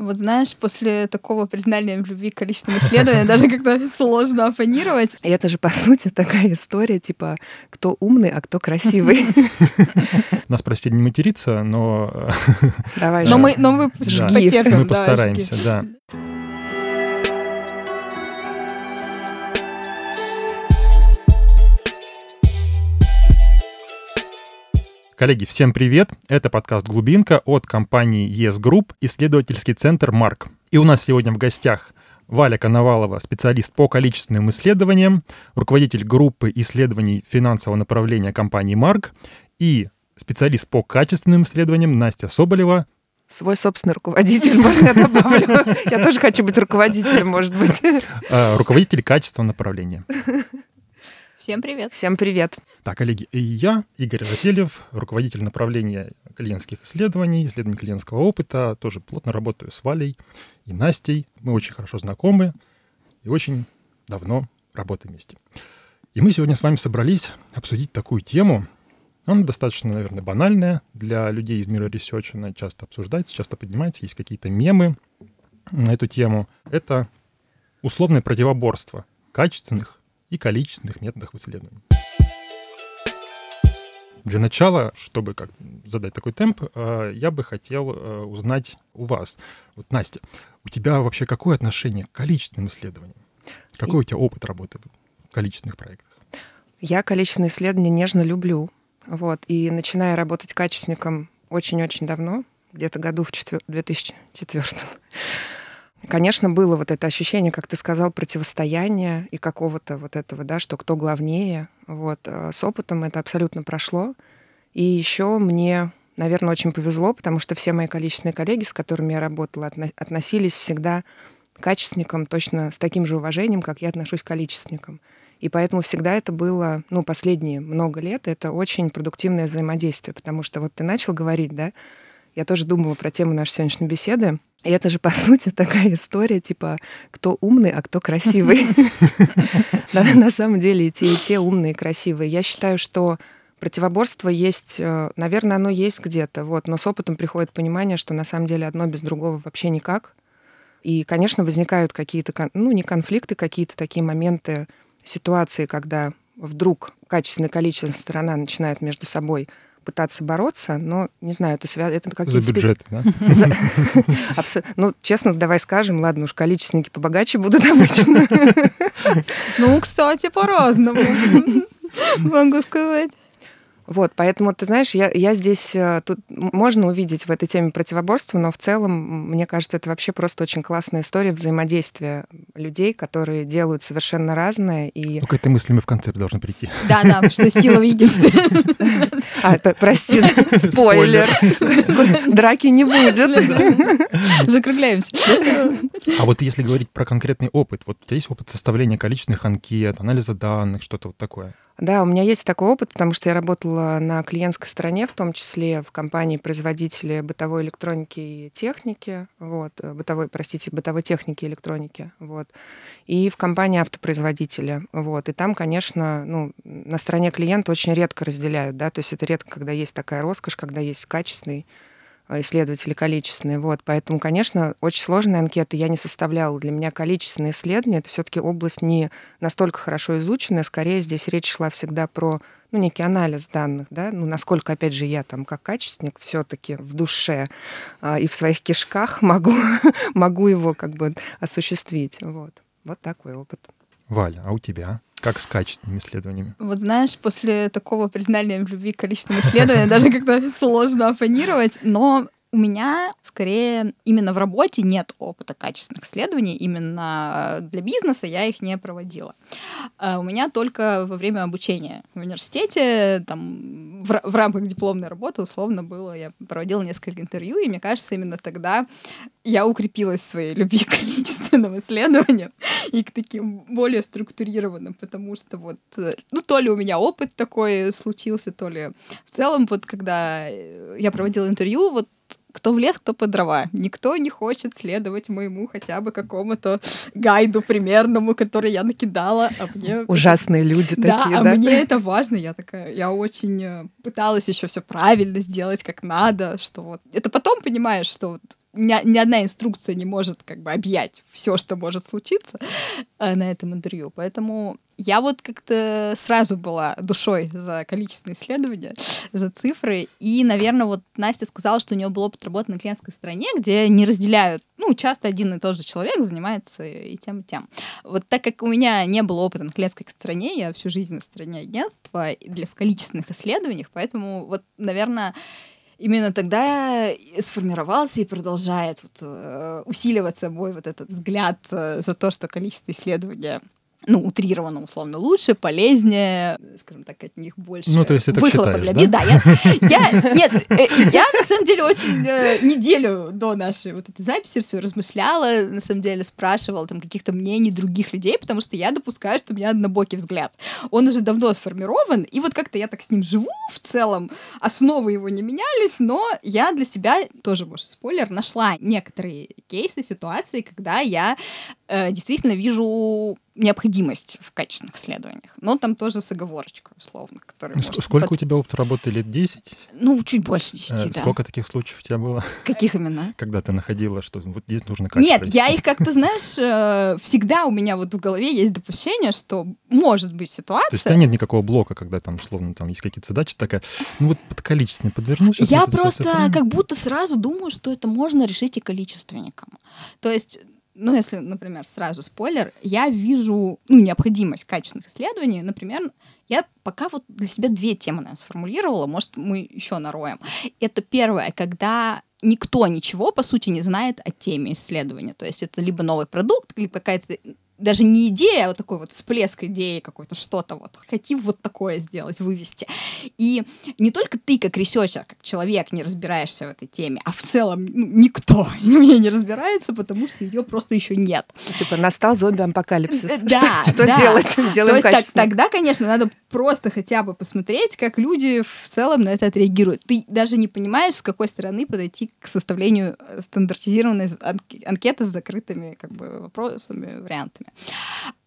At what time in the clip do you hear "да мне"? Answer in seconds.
291.42-291.80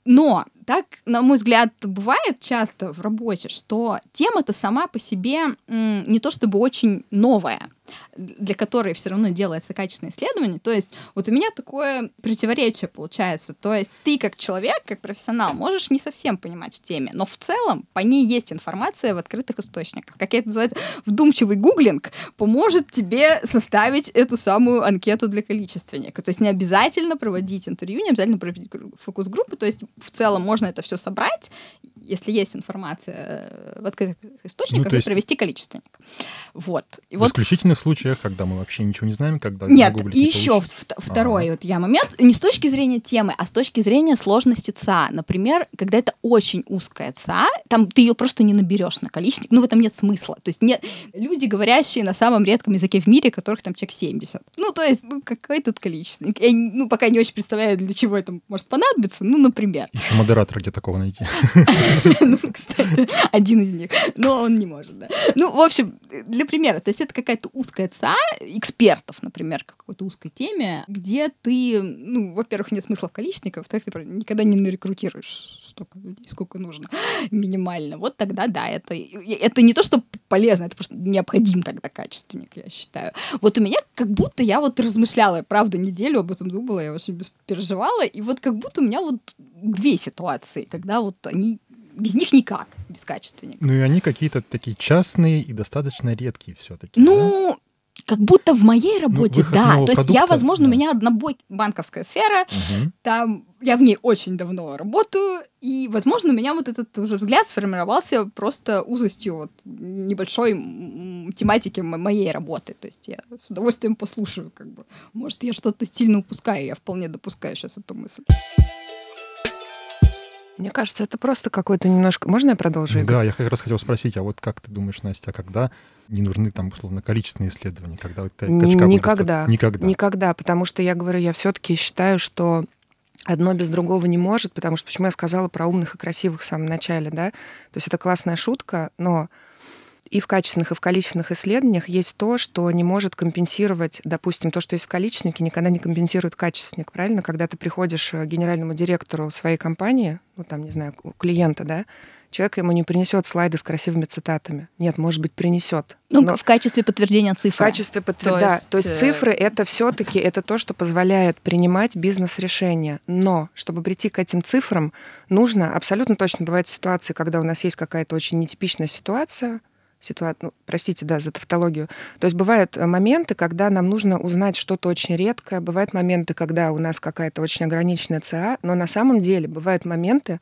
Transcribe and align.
Но 0.05 0.45
так, 0.65 0.85
на 1.05 1.21
мой 1.21 1.37
взгляд, 1.37 1.69
бывает 1.81 2.39
часто 2.39 2.91
в 2.91 3.01
работе, 3.01 3.49
что 3.49 3.99
тема-то 4.11 4.53
сама 4.53 4.87
по 4.87 4.99
себе 4.99 5.45
не 5.67 6.19
то 6.19 6.29
чтобы 6.31 6.59
очень 6.59 7.05
новая, 7.11 7.69
для 8.17 8.55
которой 8.55 8.93
все 8.93 9.09
равно 9.09 9.29
делается 9.29 9.73
качественное 9.73 10.11
исследование. 10.11 10.59
То 10.59 10.71
есть 10.71 10.91
вот 11.15 11.27
у 11.27 11.31
меня 11.31 11.47
такое 11.55 12.09
противоречие 12.21 12.87
получается. 12.87 13.53
То 13.53 13.73
есть 13.73 13.91
ты 14.03 14.17
как 14.17 14.35
человек, 14.35 14.81
как 14.85 15.01
профессионал, 15.01 15.53
можешь 15.53 15.89
не 15.89 15.99
совсем 15.99 16.37
понимать 16.37 16.75
в 16.75 16.81
теме, 16.81 17.11
но 17.13 17.25
в 17.25 17.37
целом 17.37 17.85
по 17.93 17.99
ней 17.99 18.25
есть 18.25 18.51
информация 18.51 19.13
в 19.13 19.17
открытых 19.17 19.59
источниках. 19.59 20.17
Как 20.17 20.33
это 20.33 20.47
называется, 20.47 20.77
вдумчивый 21.05 21.55
гуглинг 21.55 22.11
поможет 22.37 22.91
тебе 22.91 23.39
составить 23.43 24.09
эту 24.09 24.37
самую 24.37 24.83
анкету 24.83 25.27
для 25.27 25.41
количественника. 25.41 26.21
То 26.21 26.29
есть 26.29 26.39
не 26.39 26.49
обязательно 26.49 27.17
проводить 27.17 27.67
интервью, 27.67 28.03
не 28.03 28.09
обязательно 28.09 28.37
проводить 28.37 28.69
гру- 28.69 28.91
фокус-группы. 28.99 29.55
То 29.55 29.65
есть 29.65 29.79
в 29.97 30.11
целом 30.11 30.41
можно 30.41 30.67
это 30.67 30.81
все 30.81 30.97
собрать, 30.97 31.51
если 32.05 32.31
есть 32.31 32.55
информация 32.55 33.15
э, 33.17 33.81
в 33.81 33.85
открытых 33.85 34.15
источниках, 34.43 34.91
Ну, 34.91 34.95
есть- 34.97 35.07
и 35.07 35.09
провести 35.09 35.35
количественник. 35.35 35.83
Вот. 36.53 36.85
И 37.09 37.15
В 37.15 37.19
вот 37.19 37.29
исключительных 37.29 37.79
случаях, 37.79 38.19
когда 38.21 38.45
мы 38.45 38.57
вообще 38.57 38.83
ничего 38.83 39.07
не 39.07 39.13
знаем, 39.13 39.39
когда 39.39 39.67
нет, 39.67 39.95
и 40.13 40.19
еще 40.19 40.51
вт- 40.59 40.93
второй 40.97 41.49
вот 41.51 41.63
я 41.63 41.79
момент, 41.79 42.09
не 42.19 42.33
с 42.33 42.39
точки 42.39 42.67
зрения 42.67 42.99
темы, 42.99 43.33
а 43.37 43.45
с 43.45 43.51
точки 43.51 43.81
зрения 43.81 44.15
сложности 44.15 44.71
ЦА. 44.71 45.09
Например, 45.11 45.67
когда 45.77 45.97
это 45.97 46.13
очень 46.21 46.63
узкая 46.67 47.11
ЦА, 47.11 47.47
там 47.69 47.87
ты 47.89 48.01
ее 48.01 48.13
просто 48.13 48.43
не 48.43 48.53
наберешь 48.53 49.01
на 49.01 49.09
количество, 49.09 49.47
ну 49.49 49.61
в 49.61 49.63
этом 49.63 49.79
нет 49.79 49.93
смысла. 49.95 50.35
То 50.43 50.49
есть 50.49 50.61
нет, 50.61 50.83
люди, 51.13 51.45
говорящие 51.45 52.03
на 52.03 52.13
самом 52.13 52.43
редком 52.43 52.73
языке 52.73 52.99
в 53.01 53.07
мире, 53.07 53.31
которых 53.31 53.61
там 53.61 53.73
человек 53.73 53.91
70. 53.93 54.41
Ну, 54.57 54.71
то 54.71 54.83
есть, 54.83 55.03
ну, 55.03 55.21
какое 55.23 55.61
тут 55.61 55.79
количество? 55.79 56.25
Я, 56.25 56.49
ну, 56.51 56.87
пока 56.89 57.09
не 57.09 57.19
очень 57.19 57.33
представляю, 57.33 57.77
для 57.77 57.93
чего 57.93 58.17
это 58.17 58.37
может 58.47 58.67
понадобиться, 58.67 59.23
ну, 59.23 59.37
например. 59.37 59.87
Еще 59.93 60.13
модератора 60.15 60.59
где 60.59 60.71
такого 60.71 60.97
найти. 60.97 61.25
Ну, 62.21 62.37
кстати, 62.51 63.07
один 63.31 63.61
из 63.61 63.71
них. 63.71 63.91
Но 64.15 64.41
он 64.41 64.57
не 64.57 64.65
может, 64.65 64.97
да. 64.97 65.07
Ну, 65.35 65.51
в 65.51 65.59
общем, 65.59 65.99
для 66.27 66.45
примера, 66.45 66.79
то 66.79 66.89
есть 66.89 67.01
это 67.01 67.13
какая-то 67.13 67.49
узкая 67.53 67.87
ЦА 67.87 68.15
экспертов, 68.39 69.21
например, 69.21 69.63
к 69.63 69.75
какой-то 69.75 70.05
узкой 70.05 70.29
теме, 70.29 70.83
где 70.87 71.29
ты, 71.41 71.81
ну, 71.81 72.33
во-первых, 72.33 72.71
нет 72.71 72.83
смысла 72.83 73.09
в 73.09 73.11
количестве, 73.11 73.51
во-вторых, 73.55 73.83
ты 73.85 73.99
никогда 74.05 74.43
не 74.43 74.57
нарекрутируешь 74.57 75.59
столько 75.73 75.99
людей, 75.99 76.27
сколько 76.27 76.59
нужно 76.59 76.87
минимально. 77.31 77.97
Вот 77.97 78.17
тогда, 78.17 78.47
да, 78.47 78.67
это, 78.67 78.93
это 78.95 79.61
не 79.61 79.73
то, 79.73 79.83
что 79.83 80.03
полезно, 80.27 80.65
это 80.65 80.75
просто 80.75 80.95
необходим 80.95 81.63
тогда 81.63 81.89
качественник, 81.89 82.55
я 82.55 82.69
считаю. 82.69 83.11
Вот 83.41 83.57
у 83.57 83.61
меня 83.61 83.77
как 83.95 84.09
будто 84.09 84.43
я 84.43 84.59
вот 84.59 84.79
размышляла, 84.79 85.43
правда, 85.43 85.77
неделю 85.77 86.19
об 86.19 86.31
этом 86.31 86.49
думала, 86.49 86.79
я 86.79 86.93
очень 86.93 87.19
переживала, 87.45 88.05
и 88.05 88.21
вот 88.21 88.39
как 88.39 88.55
будто 88.57 88.81
у 88.81 88.83
меня 88.83 89.01
вот 89.01 89.19
две 89.63 89.97
ситуации, 89.97 90.67
когда 90.69 91.01
вот 91.01 91.15
они 91.25 91.59
без 91.95 92.15
них 92.15 92.33
никак, 92.33 92.67
без 92.89 93.05
качественника. 93.05 93.59
Ну 93.61 93.73
и 93.73 93.79
они 93.79 93.99
какие-то 93.99 94.41
такие 94.41 94.75
частные 94.75 95.41
и 95.41 95.53
достаточно 95.53 96.13
редкие 96.13 96.55
все-таки. 96.59 96.99
Ну, 96.99 97.57
как 98.05 98.19
будто 98.19 98.53
в 98.53 98.63
моей 98.63 98.99
работе, 98.99 99.41
выход 99.41 99.53
да. 99.53 99.75
То 99.75 99.81
есть 99.81 99.89
я, 99.89 99.95
продукта, 99.95 100.27
возможно, 100.27 100.65
у 100.65 100.69
да. 100.69 100.75
меня 100.75 100.91
однобой 100.91 101.37
банковская 101.49 102.03
сфера, 102.03 102.45
там 103.01 103.45
я 103.61 103.77
в 103.77 103.81
ней 103.81 103.97
очень 104.01 104.35
давно 104.35 104.75
работаю, 104.75 105.41
и, 105.61 105.87
возможно, 105.89 106.31
у 106.31 106.35
меня 106.35 106.53
вот 106.53 106.67
этот 106.67 106.97
уже 106.97 107.15
взгляд 107.15 107.47
сформировался 107.47 108.25
просто 108.25 108.81
узостью 108.81 109.35
вот 109.35 109.51
небольшой 109.63 110.53
тематики 111.33 111.79
мо- 111.79 111.97
моей 111.97 112.31
работы. 112.31 112.75
То 112.77 112.87
есть 112.87 113.07
я 113.07 113.19
с 113.39 113.51
удовольствием 113.51 113.95
послушаю, 113.95 114.51
как 114.53 114.67
бы. 114.67 114.85
Может, 115.13 115.43
я 115.43 115.53
что-то 115.53 115.85
сильно 115.85 116.19
упускаю, 116.19 116.65
я 116.65 116.75
вполне 116.75 117.07
допускаю 117.07 117.55
сейчас 117.55 117.77
эту 117.77 117.93
мысль. 117.93 118.23
Мне 120.57 120.69
кажется, 120.71 121.03
это 121.03 121.17
просто 121.17 121.49
какой-то 121.49 121.89
немножко... 121.89 122.29
Можно 122.29 122.51
я 122.51 122.55
продолжу, 122.55 122.99
Игорь? 122.99 123.15
Да, 123.15 123.23
я 123.23 123.31
как 123.31 123.49
раз 123.49 123.61
хотел 123.61 123.79
спросить, 123.79 124.17
а 124.17 124.23
вот 124.23 124.39
как 124.39 124.61
ты 124.61 124.71
думаешь, 124.71 125.01
Настя, 125.01 125.31
а 125.31 125.33
когда 125.33 125.71
не 126.09 126.21
нужны 126.21 126.51
там, 126.51 126.67
условно, 126.67 127.01
количественные 127.01 127.49
исследования? 127.49 127.97
Когда 127.97 128.23
вот 128.23 128.33
качка 128.37 128.85
Никогда. 128.85 129.15
достаточно- 129.15 129.51
Никогда. 129.51 129.87
Никогда, 129.87 130.33
потому 130.33 130.65
что 130.65 130.81
я 130.81 130.93
говорю, 130.93 131.19
я 131.19 131.33
все-таки 131.33 131.75
считаю, 131.75 132.19
что 132.19 132.65
одно 133.25 133.53
без 133.53 133.69
другого 133.69 134.05
не 134.05 134.17
может, 134.17 134.53
потому 134.53 134.75
что 134.75 134.85
почему 134.87 135.07
я 135.07 135.11
сказала 135.11 135.47
про 135.47 135.65
умных 135.65 135.95
и 135.95 135.97
красивых 135.97 136.41
в 136.41 136.45
самом 136.45 136.67
начале, 136.67 137.09
да? 137.09 137.31
То 137.31 137.77
есть 137.77 137.87
это 137.87 137.97
классная 137.97 138.35
шутка, 138.35 138.91
но 138.97 139.29
и 140.13 140.19
в 140.19 140.27
качественных, 140.27 140.71
и 140.71 140.75
в 140.75 140.79
количественных 140.79 141.31
исследованиях 141.31 141.89
есть 141.89 142.15
то, 142.17 142.37
что 142.37 142.69
не 142.69 142.83
может 142.83 143.15
компенсировать, 143.15 143.99
допустим, 144.03 144.51
то, 144.51 144.61
что 144.61 144.75
есть 144.75 144.85
в 144.85 144.87
количественнике, 144.87 145.43
никогда 145.43 145.71
не 145.71 145.79
компенсирует 145.79 146.35
качественник, 146.35 146.91
правильно? 146.91 147.23
Когда 147.23 147.47
ты 147.47 147.57
приходишь 147.57 148.11
к 148.11 148.25
генеральному 148.25 148.75
директору 148.75 149.31
своей 149.31 149.57
компании, 149.57 150.19
ну 150.35 150.43
там, 150.43 150.63
не 150.63 150.69
знаю, 150.69 150.93
у 151.01 151.13
клиента, 151.13 151.63
да, 151.63 151.85
человек 152.29 152.57
ему 152.57 152.71
не 152.73 152.83
принесет 152.83 153.25
слайды 153.25 153.57
с 153.57 153.63
красивыми 153.63 154.05
цитатами. 154.05 154.67
Нет, 154.77 154.99
может 154.99 155.19
быть, 155.19 155.31
принесет. 155.31 155.97
Ну, 156.11 156.21
но 156.21 156.37
в 156.37 156.43
качестве 156.43 156.83
подтверждения 156.83 157.33
цифр. 157.33 157.55
В 157.55 157.57
качестве 157.57 158.01
подтверждения. 158.01 158.49
Да, 158.49 158.61
то 158.69 158.77
есть 158.77 158.91
э, 158.91 158.95
цифры 158.95 159.31
это 159.31 159.65
все-таки 159.65 160.19
это 160.19 160.43
то, 160.43 160.59
что 160.59 160.75
позволяет 160.75 161.39
принимать 161.39 161.95
бизнес-решения. 161.95 162.99
Но 163.07 163.49
чтобы 163.55 163.81
прийти 163.81 164.09
к 164.09 164.19
этим 164.19 164.43
цифрам, 164.43 164.93
нужно 165.29 165.75
абсолютно 165.75 166.15
точно 166.15 166.45
бывают 166.45 166.67
ситуации, 166.67 167.13
когда 167.13 167.39
у 167.39 167.43
нас 167.43 167.63
есть 167.63 167.77
какая-то 167.77 168.15
очень 168.15 168.37
нетипичная 168.37 168.87
ситуация, 168.87 169.59
ситуация, 170.05 170.47
ну, 170.47 170.53
простите, 170.65 171.05
да, 171.05 171.19
за 171.19 171.31
тавтологию. 171.31 171.87
То 172.19 172.25
есть 172.25 172.35
бывают 172.35 172.77
э, 172.77 172.85
моменты, 172.85 173.35
когда 173.35 173.69
нам 173.69 173.89
нужно 173.89 174.19
узнать 174.19 174.55
что-то 174.55 174.89
очень 174.89 175.15
редкое, 175.15 175.61
бывают 175.61 175.93
моменты, 175.93 176.33
когда 176.33 176.71
у 176.71 176.79
нас 176.79 176.99
какая-то 176.99 177.41
очень 177.41 177.65
ограниченная 177.65 178.19
ЦА, 178.19 178.57
но 178.61 178.75
на 178.75 178.87
самом 178.87 179.21
деле 179.21 179.47
бывают 179.47 179.85
моменты, 179.85 180.39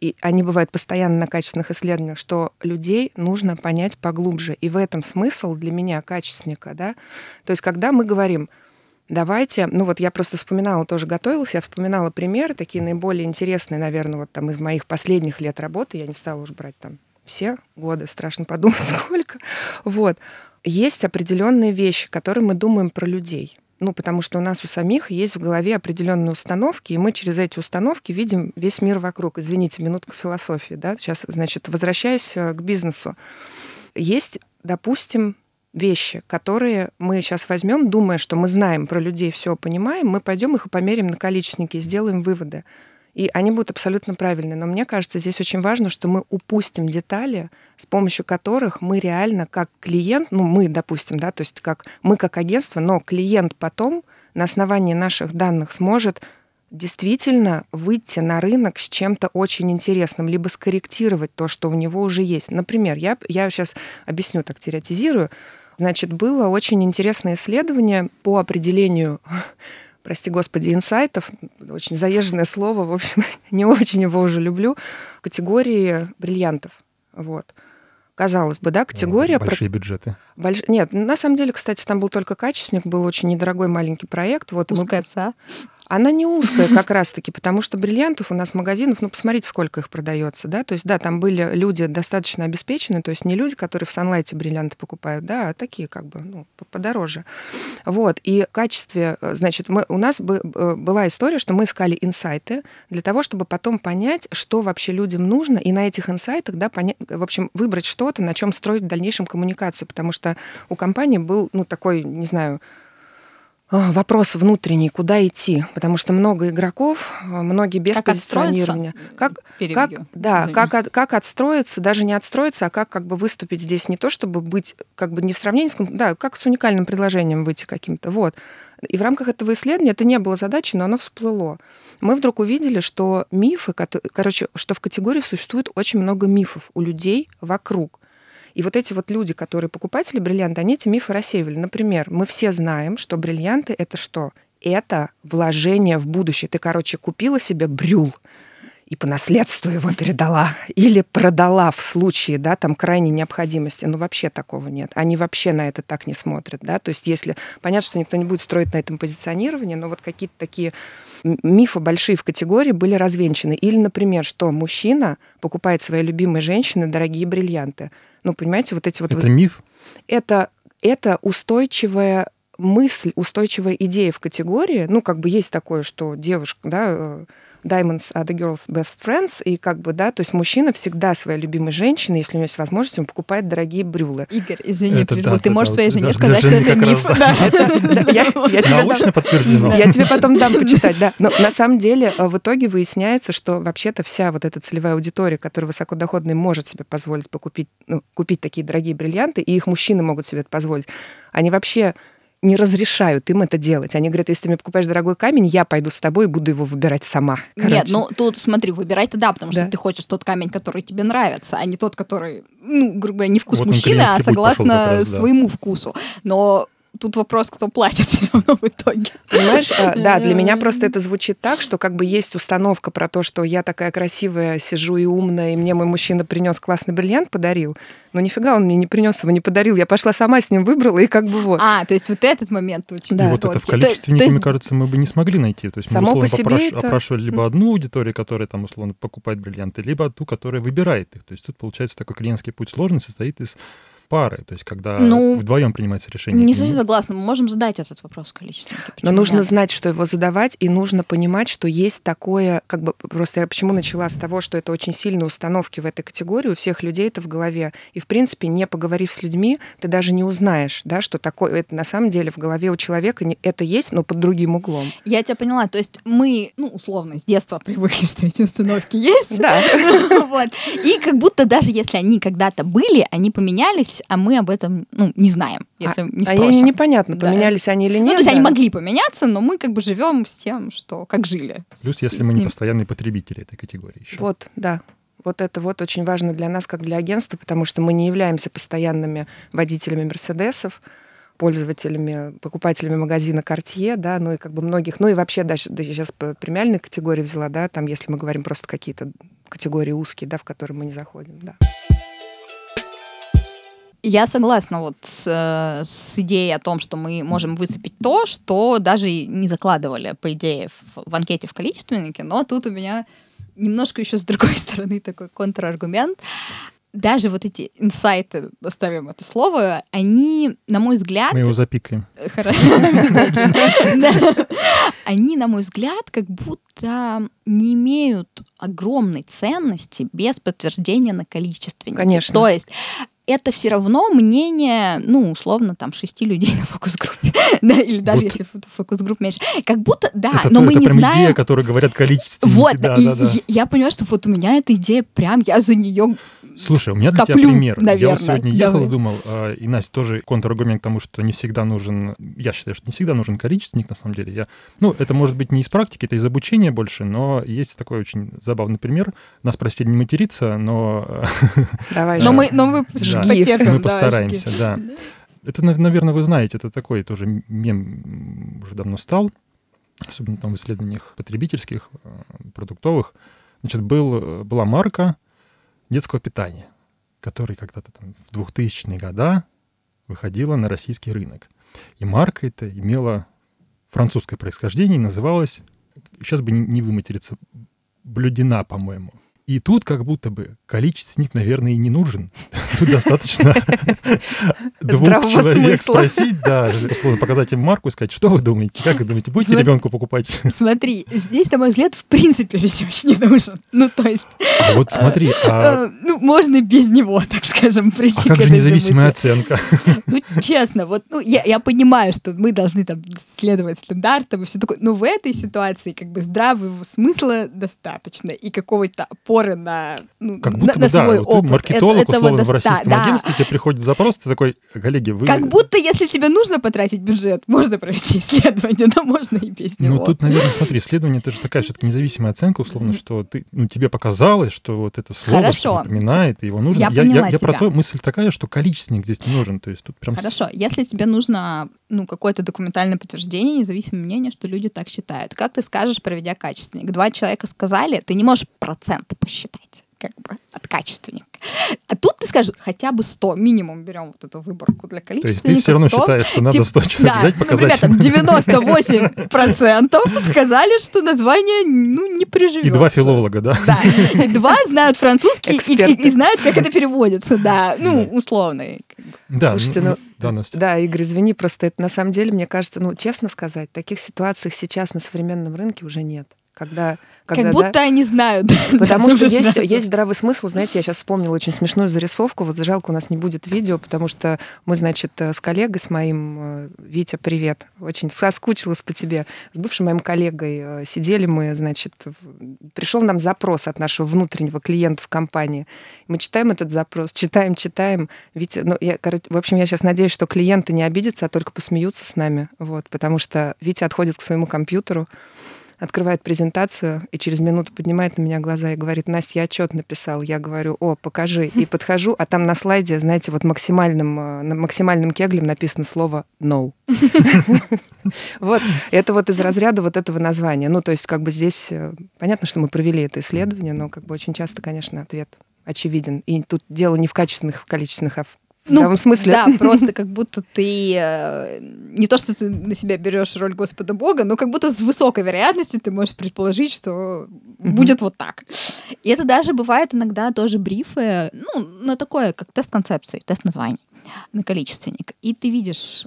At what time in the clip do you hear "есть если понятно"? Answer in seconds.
156.90-157.86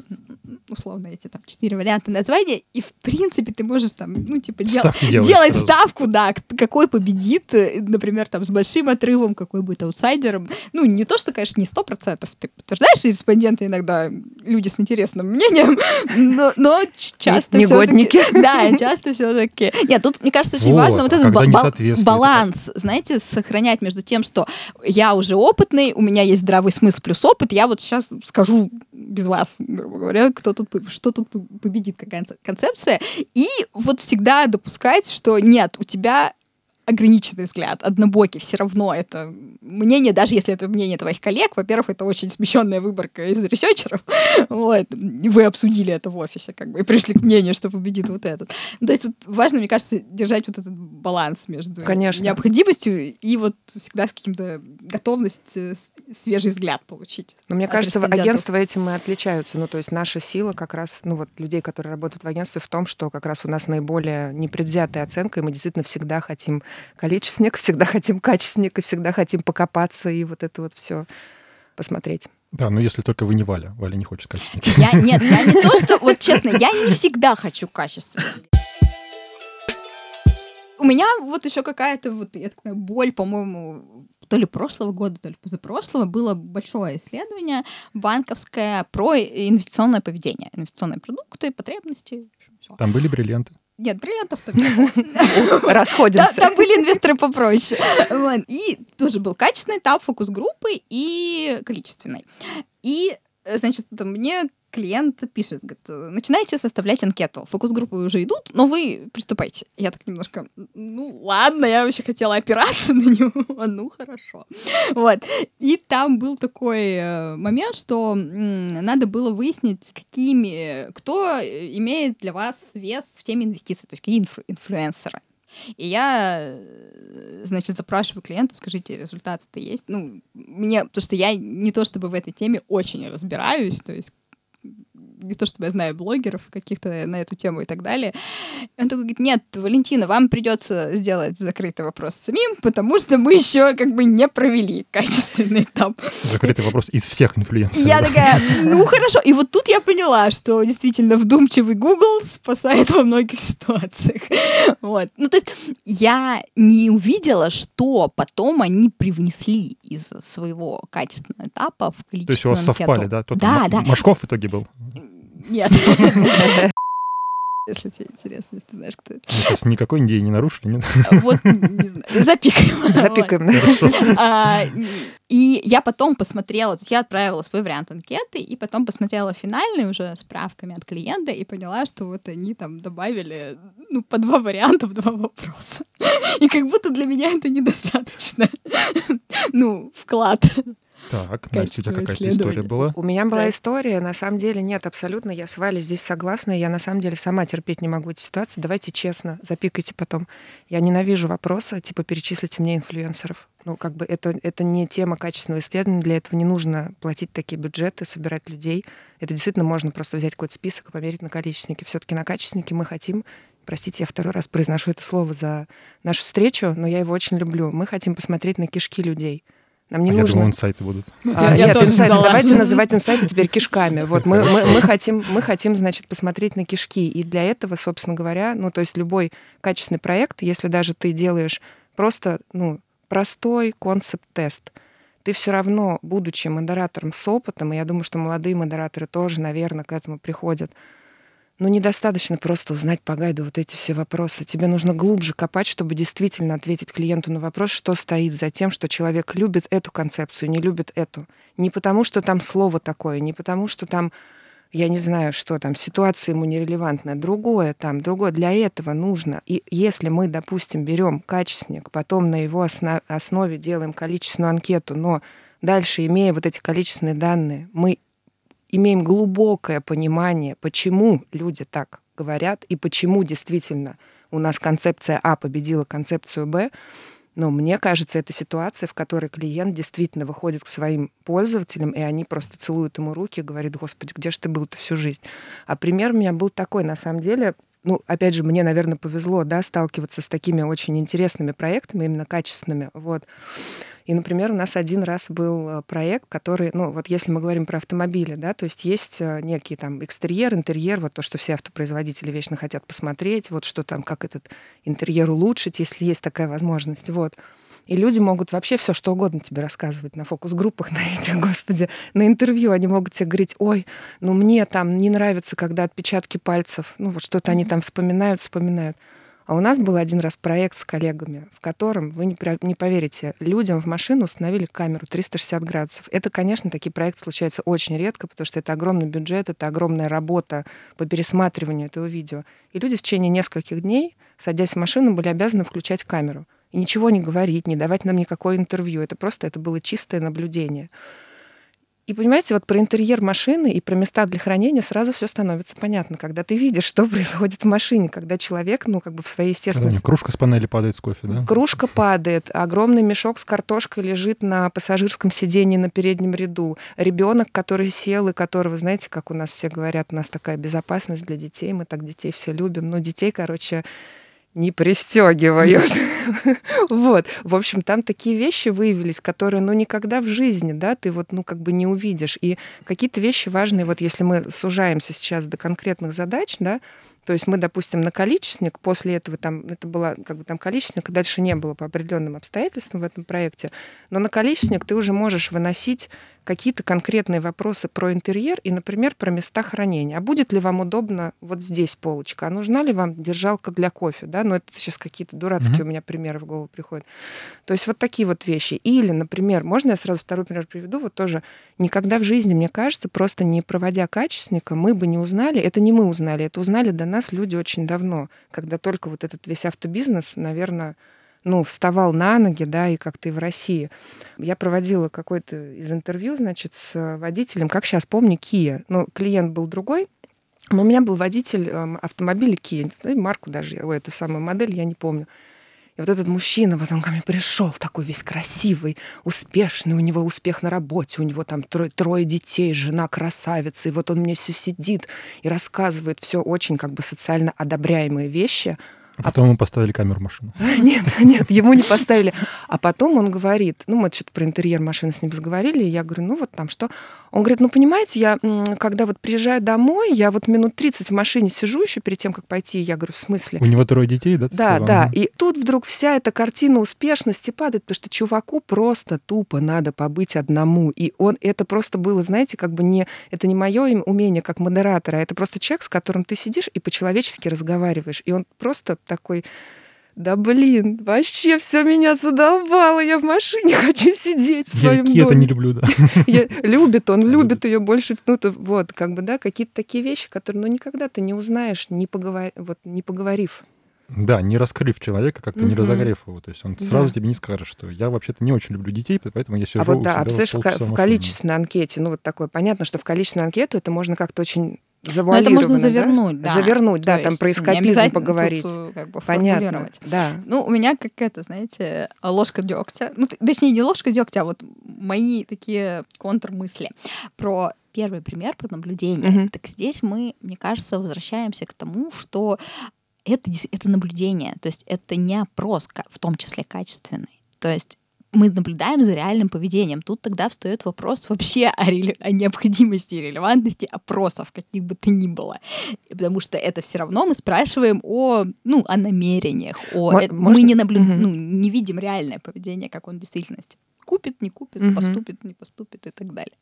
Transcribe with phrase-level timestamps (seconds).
[0.71, 4.83] условно, эти там четыре варианта названия, и в принципе ты можешь там, ну, типа, дел,
[5.01, 5.65] делать сразу.
[5.65, 10.47] ставку, да, какой победит, э, например, там, с большим отрывом, какой будет аутсайдером.
[10.73, 12.29] Ну, не то, что, конечно, не сто процентов.
[12.37, 14.09] Ты подтверждаешь, респонденты иногда
[14.45, 15.77] люди с интересным мнением,
[16.15, 16.81] но, но
[17.17, 18.19] часто Негодники.
[18.39, 19.71] Да, часто все-таки.
[19.87, 24.23] Нет, тут, мне кажется, очень вот, важно вот этот ба- баланс, знаете, сохранять между тем,
[24.23, 24.47] что
[24.83, 29.27] я уже опытный, у меня есть здравый смысл плюс опыт, я вот сейчас скажу без
[29.27, 31.29] вас, грубо говоря, кто тут, что тут
[31.61, 32.99] победит, какая концепция,
[33.33, 36.33] и вот всегда допускать, что нет, у тебя
[36.89, 42.03] ограниченный взгляд, однобокий, все равно это мнение, даже если это мнение твоих коллег, во-первых, это
[42.03, 44.03] очень смещенная выборка из ресерчеров,
[44.49, 48.25] вот, вы обсудили это в офисе, как бы, и пришли к мнению, что победит вот
[48.25, 48.51] этот.
[48.79, 52.23] Ну, то есть вот важно, мне кажется, держать вот этот баланс между Конечно.
[52.23, 55.75] необходимостью и вот всегда с каким-то готовностью
[56.17, 57.37] свежий взгляд получить.
[57.47, 59.57] Но мне кажется, агентства этим и отличаются.
[59.57, 62.67] Ну, то есть наша сила как раз, ну вот людей, которые работают в агентстве, в
[62.67, 66.63] том, что как раз у нас наиболее непредвзятая оценка, и мы действительно всегда хотим
[66.95, 71.05] количественник, всегда хотим качественник, и всегда хотим покопаться и вот это вот все
[71.75, 72.27] посмотреть.
[72.51, 73.75] Да, но если только вы не Валя.
[73.77, 74.71] Валя не хочет качественники.
[74.79, 75.99] Я, нет, я не то, что...
[75.99, 78.25] Вот честно, я не всегда хочу качественник.
[80.79, 85.29] У меня вот еще какая-то вот я такая боль, по-моему, то ли прошлого года, то
[85.29, 87.63] ли позапрошлого было большое исследование
[87.93, 92.29] банковское про инвестиционное поведение, инвестиционные продукты, потребности.
[92.77, 93.53] Там были бриллианты?
[93.79, 94.55] Нет, бриллиантов там
[95.63, 96.35] Расходимся.
[96.35, 97.79] Там были инвесторы попроще.
[98.47, 102.25] И тоже был качественный этап, фокус-группы и количественный.
[102.83, 107.45] И, э, значит, мне клиент пишет, говорит, начинайте составлять анкету.
[107.45, 109.65] Фокус-группы уже идут, но вы приступайте.
[109.77, 114.45] Я так немножко, ну ладно, я вообще хотела опираться на него, ну хорошо.
[114.91, 115.19] Вот.
[115.59, 122.71] И там был такой э, момент, что надо было выяснить, какими, кто имеет для вас
[122.73, 125.21] вес в теме инвестиций, то есть какие инфлю инфлюенсеры.
[125.77, 129.85] И я, э, значит, запрашиваю клиента, скажите, результаты-то есть?
[129.87, 134.13] Ну, мне, потому что я не то чтобы в этой теме очень разбираюсь, то есть
[135.19, 138.13] не то чтобы я знаю блогеров каких-то на эту тему и так далее.
[138.77, 143.33] И он такой говорит, нет, Валентина, вам придется сделать закрытый вопрос самим, потому что мы
[143.33, 145.99] еще как бы не провели качественный этап.
[146.23, 147.85] Закрытый вопрос из всех инфлюенсеров.
[147.85, 149.19] Я такая, ну хорошо.
[149.23, 154.23] И вот тут я поняла, что действительно вдумчивый Google спасает во многих ситуациях.
[154.81, 155.09] Вот.
[155.17, 155.55] Ну то есть
[155.85, 162.45] я не увидела, что потом они привнесли из своего качественного этапа в количество То есть
[162.45, 162.77] у вас анкету.
[162.77, 163.23] совпали, да?
[163.23, 163.81] Тот да, да.
[163.81, 164.67] Машков в итоге был.
[165.49, 165.71] Нет.
[167.67, 169.23] Если тебе интересно, если ты знаешь, кто это.
[169.27, 170.83] Мы сейчас никакой идеи не нарушили, нет?
[171.11, 172.25] Вот, не знаю.
[172.25, 172.93] Запикаем.
[172.93, 174.15] Запикаем.
[174.17, 174.63] А,
[175.27, 179.87] и я потом посмотрела, то есть я отправила свой вариант анкеты, и потом посмотрела финальный
[179.87, 183.59] уже справками от клиента и поняла, что вот они там добавили
[183.91, 185.83] ну, по два варианта в два вопроса.
[186.39, 188.49] И как будто для меня это недостаточно.
[189.51, 190.45] Ну, вклад.
[191.11, 192.93] Так, Настя, у тебя какая-то история была?
[192.95, 196.69] У меня была история, на самом деле, нет, абсолютно, я с Валей здесь согласна, я
[196.69, 198.61] на самом деле сама терпеть не могу эти ситуации.
[198.61, 200.27] Давайте честно, запикайте потом.
[200.69, 203.47] Я ненавижу вопросы, типа, перечислите мне инфлюенсеров.
[203.65, 207.57] Ну, как бы это, это не тема качественного исследования, для этого не нужно платить такие
[207.57, 208.85] бюджеты, собирать людей.
[209.19, 211.83] Это действительно можно просто взять какой-то список и померить на количественники.
[211.83, 213.25] Все-таки на качественники мы хотим
[213.69, 215.67] Простите, я второй раз произношу это слово за
[216.01, 217.69] нашу встречу, но я его очень люблю.
[217.71, 219.43] Мы хотим посмотреть на кишки людей.
[219.89, 220.27] Нам не а нужно...
[220.27, 221.05] Я думал, инсайты будут.
[221.35, 222.13] А, я, нет, инсайты.
[222.13, 224.03] Давайте называть инсайты теперь кишками.
[224.03, 227.07] Вот мы, мы, мы, хотим, мы хотим, значит, посмотреть на кишки.
[227.07, 231.59] И для этого, собственно говоря, ну, то есть любой качественный проект, если даже ты делаешь
[231.95, 234.71] просто, ну, простой концепт-тест,
[235.23, 239.83] ты все равно, будучи модератором с опытом, и я думаю, что молодые модераторы тоже, наверное,
[239.83, 240.71] к этому приходят,
[241.59, 244.45] ну, недостаточно просто узнать по гайду вот эти все вопросы.
[244.45, 248.87] Тебе нужно глубже копать, чтобы действительно ответить клиенту на вопрос, что стоит за тем, что
[248.87, 251.27] человек любит эту концепцию, не любит эту.
[251.57, 254.13] Не потому, что там слово такое, не потому, что там,
[254.71, 257.15] я не знаю, что там, ситуация ему нерелевантная.
[257.15, 258.31] Другое там, другое.
[258.31, 259.41] Для этого нужно.
[259.45, 265.21] И если мы, допустим, берем качественник, потом на его основ- основе делаем количественную анкету, но
[265.61, 267.97] дальше, имея вот эти количественные данные, мы
[268.69, 273.97] имеем глубокое понимание, почему люди так говорят и почему действительно
[274.31, 276.69] у нас концепция А победила концепцию Б,
[277.35, 282.25] но мне кажется, это ситуация, в которой клиент действительно выходит к своим пользователям, и они
[282.25, 285.21] просто целуют ему руки и говорят, господи, где же ты был-то всю жизнь?
[285.65, 289.43] А пример у меня был такой, на самом деле, ну, опять же, мне, наверное, повезло,
[289.43, 293.25] да, сталкиваться с такими очень интересными проектами, именно качественными, вот.
[294.05, 297.67] И, например, у нас один раз был э, проект, который, ну, вот если мы говорим
[297.67, 301.53] про автомобили, да, то есть есть э, некий там экстерьер, интерьер, вот то, что все
[301.53, 304.49] автопроизводители вечно хотят посмотреть, вот что там, как этот
[304.83, 307.37] интерьер улучшить, если есть такая возможность, вот.
[307.89, 312.27] И люди могут вообще все что угодно тебе рассказывать на фокус-группах, на этих, господи, на
[312.27, 312.71] интервью.
[312.71, 313.87] Они могут тебе говорить, ой,
[314.19, 318.95] ну мне там не нравится, когда отпечатки пальцев, ну вот что-то они там вспоминают, вспоминают.
[319.47, 323.33] А у нас был один раз проект с коллегами, в котором, вы не, не поверите,
[323.39, 326.09] людям в машину установили камеру 360 градусов.
[326.11, 330.63] Это, конечно, такие проекты случаются очень редко, потому что это огромный бюджет, это огромная работа
[330.95, 332.43] по пересматриванию этого видео.
[332.73, 336.45] И люди в течение нескольких дней, садясь в машину, были обязаны включать камеру.
[336.71, 339.01] И ничего не говорить, не давать нам никакое интервью.
[339.01, 340.89] Это просто это было чистое наблюдение.
[342.09, 346.17] И понимаете, вот про интерьер машины и про места для хранения сразу все становится понятно,
[346.17, 350.01] когда ты видишь, что происходит в машине, когда человек, ну, как бы в своей естественности...
[350.01, 351.45] кружка с панели падает с кофе, да?
[351.45, 356.79] Кружка падает, огромный мешок с картошкой лежит на пассажирском сиденье на переднем ряду.
[356.97, 361.27] Ребенок, который сел и которого, знаете, как у нас все говорят, у нас такая безопасность
[361.27, 362.89] для детей, мы так детей все любим.
[362.89, 363.83] Но детей, короче,
[364.55, 365.91] не пристегивают.
[366.89, 367.27] вот.
[367.43, 371.43] В общем, там такие вещи выявились, которые, ну, никогда в жизни, да, ты вот, ну,
[371.43, 372.37] как бы не увидишь.
[372.41, 376.81] И какие-то вещи важные, вот если мы сужаемся сейчас до конкретных задач, да,
[377.25, 381.11] то есть мы, допустим, на количественник, после этого там, это было как бы там количественник,
[381.11, 383.69] дальше не было по определенным обстоятельствам в этом проекте,
[384.09, 386.09] но на количественник ты уже можешь выносить
[386.49, 390.17] какие-то конкретные вопросы про интерьер и, например, про места хранения.
[390.17, 392.47] А будет ли вам удобно вот здесь полочка?
[392.47, 394.25] А нужна ли вам держалка для кофе?
[394.25, 394.43] Да?
[394.43, 395.83] Ну, это сейчас какие-то дурацкие mm-hmm.
[395.83, 397.05] у меня примеры в голову приходят.
[397.65, 398.73] То есть вот такие вот вещи.
[398.83, 400.99] Или, например, можно я сразу второй пример приведу?
[400.99, 401.43] Вот тоже
[401.77, 405.91] никогда в жизни, мне кажется, просто не проводя качественника, мы бы не узнали, это не
[405.91, 410.35] мы узнали, это узнали до нас люди очень давно, когда только вот этот весь автобизнес,
[410.35, 410.95] наверное,
[411.43, 413.89] ну, вставал на ноги, да, и как-то и в России.
[414.37, 418.83] Я проводила какое-то из интервью, значит, с водителем, как сейчас помню, Kia.
[418.89, 420.07] Ну, клиент был другой,
[420.71, 424.83] но у меня был водитель э, автомобиля Kia, марку даже, ой, эту самую модель я
[424.83, 425.27] не помню.
[425.97, 430.21] И вот этот мужчина, вот он ко мне пришел, такой весь красивый, успешный, у него
[430.21, 434.35] успех на работе, у него там трое, трое детей, жена красавица, и вот он мне
[434.35, 435.09] все сидит
[435.41, 438.77] и рассказывает все очень как бы социально одобряемые вещи,
[439.19, 440.53] а потом ему поставили камеру в машину.
[440.79, 442.33] Нет, нет, ему не поставили.
[442.67, 446.03] А потом он говорит, ну, мы что-то про интерьер машины с ним заговорили, и я
[446.03, 446.89] говорю, ну, вот там что.
[447.31, 448.37] Он говорит, ну, понимаете, я,
[448.77, 452.47] когда вот приезжаю домой, я вот минут 30 в машине сижу еще перед тем, как
[452.47, 453.59] пойти, я говорю, в смысле?
[453.61, 454.47] У него трое детей, да?
[454.49, 454.87] Да, сказала?
[454.87, 455.11] да.
[455.13, 460.35] И тут вдруг вся эта картина успешности падает, потому что чуваку просто тупо надо побыть
[460.35, 460.91] одному.
[460.91, 465.17] И он, это просто было, знаете, как бы не, это не мое умение как модератора,
[465.17, 468.23] а это просто человек, с которым ты сидишь и по-человечески разговариваешь.
[468.25, 469.43] И он просто такой
[470.19, 475.25] да блин, вообще все меня задолбало, я в машине хочу сидеть в своем я доме.
[475.25, 475.87] это не люблю, да.
[476.27, 480.29] Я, любит он, любит ее больше, ну, то, вот, как бы, да, какие-то такие вещи,
[480.29, 482.51] которые, ну, никогда ты не узнаешь, не, поговор...
[482.57, 483.63] вот, не поговорив.
[484.09, 485.69] Да, не раскрыв человека, как-то угу.
[485.69, 486.41] не разогрев его.
[486.41, 487.13] То есть он сразу да.
[487.13, 490.01] тебе не скажет, что я вообще-то не очень люблю детей, поэтому я сижу А вот
[490.03, 493.77] да, а представляешь, в, в количественной анкете, ну вот такое, понятно, что в количественную анкету
[493.77, 495.49] это можно как-то очень завуалированно.
[495.55, 496.47] Но это можно завернуть, да.
[496.47, 496.53] да.
[496.53, 498.63] Завернуть, да, там про эскапизм поговорить.
[498.63, 500.41] Тут, э, как бы, Понятно, да.
[500.45, 503.13] Ну, у меня как это, знаете, ложка дегтя.
[503.15, 506.89] Ну, точнее, не ложка дегтя, а вот мои такие контрмысли
[507.37, 509.43] про первый пример про наблюдение.
[509.43, 509.49] Угу.
[509.49, 512.57] Так здесь мы, мне кажется, возвращаемся к тому, что
[513.25, 517.41] это, это наблюдение, то есть это не опрос, в том числе качественный.
[517.59, 517.98] То есть
[518.31, 520.01] мы наблюдаем за реальным поведением.
[520.01, 522.15] Тут тогда встает вопрос вообще о, реле...
[522.19, 525.59] о необходимости и релевантности опросов, каких бы то ни было.
[526.09, 530.11] Потому что это все равно мы спрашиваем о, ну, о намерениях, о...
[530.11, 531.01] Мо- мы не, наблю...
[531.01, 531.13] угу.
[531.13, 533.77] ну, не видим реальное поведение, как он в действительности
[534.09, 534.95] купит, не купит, угу.
[534.95, 536.57] поступит, не поступит и так далее.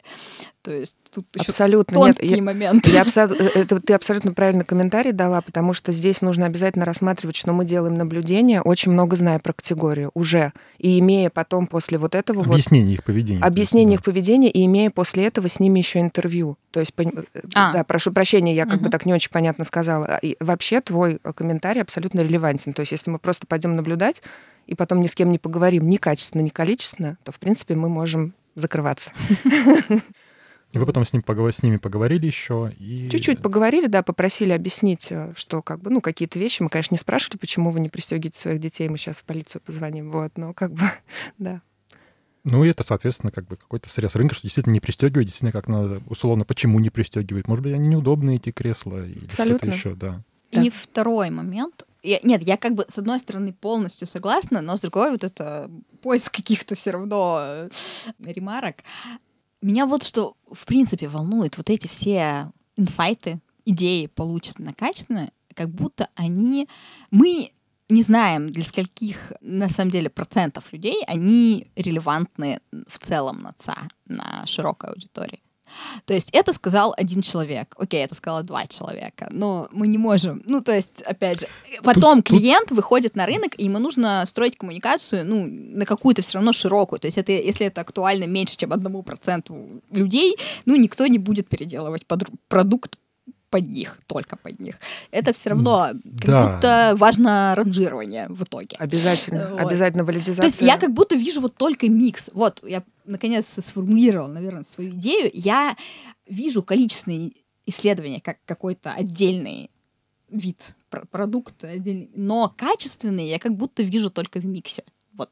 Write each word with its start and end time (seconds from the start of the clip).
То 0.63 0.73
есть 0.73 0.97
тут 1.09 1.25
абсолютно 1.37 1.93
еще 1.93 2.13
тонкие 2.13 2.31
нет, 2.31 2.41
моменты. 2.41 2.89
Я, 2.89 3.05
я 3.15 3.25
э, 3.25 3.49
это, 3.55 3.79
ты 3.79 3.93
абсолютно 3.93 4.33
правильный 4.33 4.65
комментарий 4.65 5.13
дала, 5.13 5.39
потому 5.39 5.71
что 5.71 5.93
здесь 5.93 6.21
нужно 6.21 6.45
обязательно 6.45 6.83
рассматривать, 6.83 7.37
что 7.37 7.53
мы 7.53 7.63
делаем 7.63 7.93
наблюдение, 7.93 8.61
очень 8.61 8.91
много 8.91 9.15
зная 9.15 9.39
про 9.39 9.53
категорию 9.53 10.11
уже, 10.13 10.51
и 10.77 10.99
имея 10.99 11.29
потом 11.29 11.67
после 11.67 11.97
вот 11.97 12.15
этого... 12.15 12.43
Объяснение 12.43 12.95
вот, 12.95 12.99
их 12.99 13.03
поведения. 13.05 13.41
Объяснение 13.41 13.95
их 13.95 14.03
поведения, 14.03 14.51
и 14.51 14.65
имея 14.65 14.89
после 14.89 15.25
этого 15.25 15.47
с 15.47 15.61
ними 15.61 15.79
еще 15.79 16.01
интервью. 16.01 16.57
То 16.71 16.81
есть, 16.81 16.91
э, 16.97 17.05
а. 17.55 17.71
да, 17.71 17.83
прошу 17.85 18.11
прощения, 18.11 18.53
я 18.53 18.65
как 18.65 18.75
угу. 18.75 18.85
бы 18.85 18.89
так 18.89 19.05
не 19.05 19.13
очень 19.13 19.31
понятно 19.31 19.63
сказала. 19.63 20.19
И 20.21 20.35
вообще 20.41 20.81
твой 20.81 21.19
комментарий 21.19 21.81
абсолютно 21.81 22.19
релевантен. 22.19 22.73
То 22.73 22.81
есть, 22.81 22.91
если 22.91 23.09
мы 23.09 23.19
просто 23.19 23.47
пойдем 23.47 23.77
наблюдать, 23.77 24.21
и 24.67 24.75
потом 24.75 25.01
ни 25.01 25.07
с 25.07 25.15
кем 25.15 25.31
не 25.31 25.39
поговорим 25.39 25.87
ни 25.87 25.97
качественно, 25.97 26.41
ни 26.41 26.49
количественно, 26.49 27.17
то, 27.23 27.31
в 27.31 27.39
принципе, 27.39 27.75
мы 27.75 27.89
можем 27.89 28.33
закрываться. 28.55 29.11
И 30.73 30.77
вы 30.77 30.85
потом 30.85 31.05
с, 31.05 31.13
ним 31.13 31.21
поговор... 31.21 31.53
с 31.53 31.63
ними 31.63 31.77
поговорили 31.77 32.25
еще 32.25 32.73
и... 32.77 33.07
Чуть-чуть 33.09 33.41
поговорили, 33.41 33.87
да, 33.87 34.03
попросили 34.03 34.51
объяснить, 34.51 35.07
э, 35.11 35.31
что 35.33 35.61
как 35.61 35.79
бы, 35.79 35.89
ну, 35.89 36.01
какие-то 36.01 36.37
вещи. 36.39 36.61
Мы, 36.61 36.67
конечно, 36.67 36.93
не 36.93 36.99
спрашивали, 36.99 37.37
почему 37.37 37.71
вы 37.71 37.79
не 37.79 37.87
пристегиваете 37.87 38.37
своих 38.37 38.59
детей, 38.59 38.89
мы 38.89 38.97
сейчас 38.97 39.19
в 39.19 39.23
полицию 39.23 39.61
позвоним, 39.61 40.11
вот, 40.11 40.37
но 40.37 40.53
как 40.53 40.73
бы, 40.73 40.81
да. 41.37 41.61
Ну, 42.43 42.65
и 42.65 42.69
это, 42.69 42.83
соответственно, 42.83 43.31
как 43.31 43.47
бы 43.47 43.55
какой-то 43.55 43.89
срез 43.89 44.15
рынка, 44.17 44.35
что 44.35 44.43
действительно 44.43 44.73
не 44.73 44.81
пристегивает, 44.81 45.27
действительно, 45.27 45.53
как 45.53 45.69
надо, 45.69 46.01
условно, 46.07 46.43
почему 46.43 46.79
не 46.79 46.89
пристегивает. 46.89 47.47
Может 47.47 47.63
быть, 47.63 47.73
они 47.73 47.87
неудобные, 47.87 48.35
эти 48.35 48.51
кресла, 48.51 49.05
или 49.05 49.25
что-то 49.29 49.67
еще, 49.67 49.95
да. 49.95 50.21
Да. 50.51 50.61
И 50.61 50.69
второй 50.69 51.29
момент. 51.29 51.86
Я, 52.03 52.19
нет, 52.23 52.41
я 52.43 52.57
как 52.57 52.73
бы 52.73 52.85
с 52.87 52.97
одной 52.99 53.19
стороны 53.19 53.53
полностью 53.53 54.07
согласна, 54.07 54.61
но 54.61 54.77
с 54.77 54.81
другой 54.81 55.11
вот 55.11 55.23
это 55.23 55.69
поиск 56.01 56.35
каких-то 56.35 56.75
все 56.75 56.91
равно 56.91 57.39
э, 57.41 57.69
ремарок. 58.19 58.77
Меня 59.61 59.85
вот 59.85 60.03
что 60.03 60.35
в 60.51 60.65
принципе 60.65 61.07
волнует, 61.07 61.57
вот 61.57 61.69
эти 61.69 61.87
все 61.87 62.51
инсайты, 62.75 63.39
идеи, 63.65 64.07
полученные 64.07 64.73
качественно, 64.73 65.29
как 65.53 65.69
будто 65.69 66.09
они... 66.15 66.69
Мы 67.11 67.51
не 67.89 68.01
знаем, 68.01 68.51
для 68.51 68.63
скольких, 68.63 69.33
на 69.41 69.69
самом 69.69 69.91
деле, 69.91 70.09
процентов 70.09 70.71
людей 70.73 71.03
они 71.07 71.67
релевантны 71.75 72.59
в 72.87 72.99
целом 72.99 73.39
на 73.39 73.53
ЦА, 73.53 73.77
на 74.05 74.45
широкой 74.45 74.91
аудитории. 74.91 75.41
То 76.05 76.13
есть 76.13 76.29
это 76.31 76.53
сказал 76.53 76.93
один 76.97 77.21
человек, 77.21 77.75
окей, 77.77 78.03
это 78.03 78.15
сказала 78.15 78.43
два 78.43 78.65
человека, 78.67 79.27
но 79.31 79.67
мы 79.71 79.87
не 79.87 79.97
можем, 79.97 80.41
ну, 80.45 80.61
то 80.61 80.73
есть, 80.73 81.01
опять 81.01 81.41
же, 81.41 81.47
потом 81.83 82.21
тут, 82.21 82.37
клиент 82.37 82.69
тут... 82.69 82.77
выходит 82.77 83.15
на 83.15 83.25
рынок, 83.25 83.53
и 83.57 83.65
ему 83.65 83.79
нужно 83.79 84.23
строить 84.25 84.57
коммуникацию, 84.57 85.25
ну, 85.25 85.45
на 85.47 85.85
какую-то 85.85 86.21
все 86.21 86.37
равно 86.37 86.53
широкую, 86.53 86.99
то 86.99 87.07
есть 87.07 87.17
это, 87.17 87.31
если 87.31 87.67
это 87.67 87.81
актуально 87.81 88.25
меньше, 88.25 88.57
чем 88.57 88.73
одному 88.73 89.03
проценту 89.03 89.81
людей, 89.91 90.37
ну, 90.65 90.75
никто 90.75 91.07
не 91.07 91.17
будет 91.19 91.47
переделывать 91.47 92.05
под, 92.05 92.23
продукт 92.47 92.97
под 93.49 93.67
них, 93.67 93.99
только 94.07 94.35
под 94.35 94.59
них. 94.59 94.75
Это 95.11 95.33
все 95.33 95.51
равно 95.51 95.89
как 96.19 96.29
да. 96.29 96.51
будто 96.51 96.93
важно 96.97 97.53
ранжирование 97.55 98.27
в 98.29 98.43
итоге. 98.43 98.75
Обязательно, 98.77 99.47
вот. 99.51 99.59
обязательно 99.59 100.03
валидизация. 100.03 100.41
То 100.41 100.47
есть 100.47 100.61
я 100.61 100.77
как 100.77 100.93
будто 100.93 101.15
вижу 101.15 101.41
вот 101.41 101.55
только 101.55 101.89
микс. 101.89 102.29
Вот, 102.33 102.61
я 102.67 102.83
наконец 103.05 103.47
сформулировал, 103.47 104.27
наверное, 104.27 104.63
свою 104.63 104.91
идею. 104.91 105.31
Я 105.33 105.75
вижу 106.27 106.61
количественные 106.61 107.31
исследования 107.65 108.21
как 108.21 108.37
какой-то 108.45 108.91
отдельный 108.91 109.71
вид, 110.29 110.75
продукт 111.11 111.63
отдельный, 111.63 112.09
но 112.15 112.53
качественные 112.55 113.29
я 113.29 113.39
как 113.39 113.55
будто 113.55 113.83
вижу 113.83 114.09
только 114.09 114.39
в 114.39 114.45
миксе. 114.45 114.83
Вот 115.13 115.29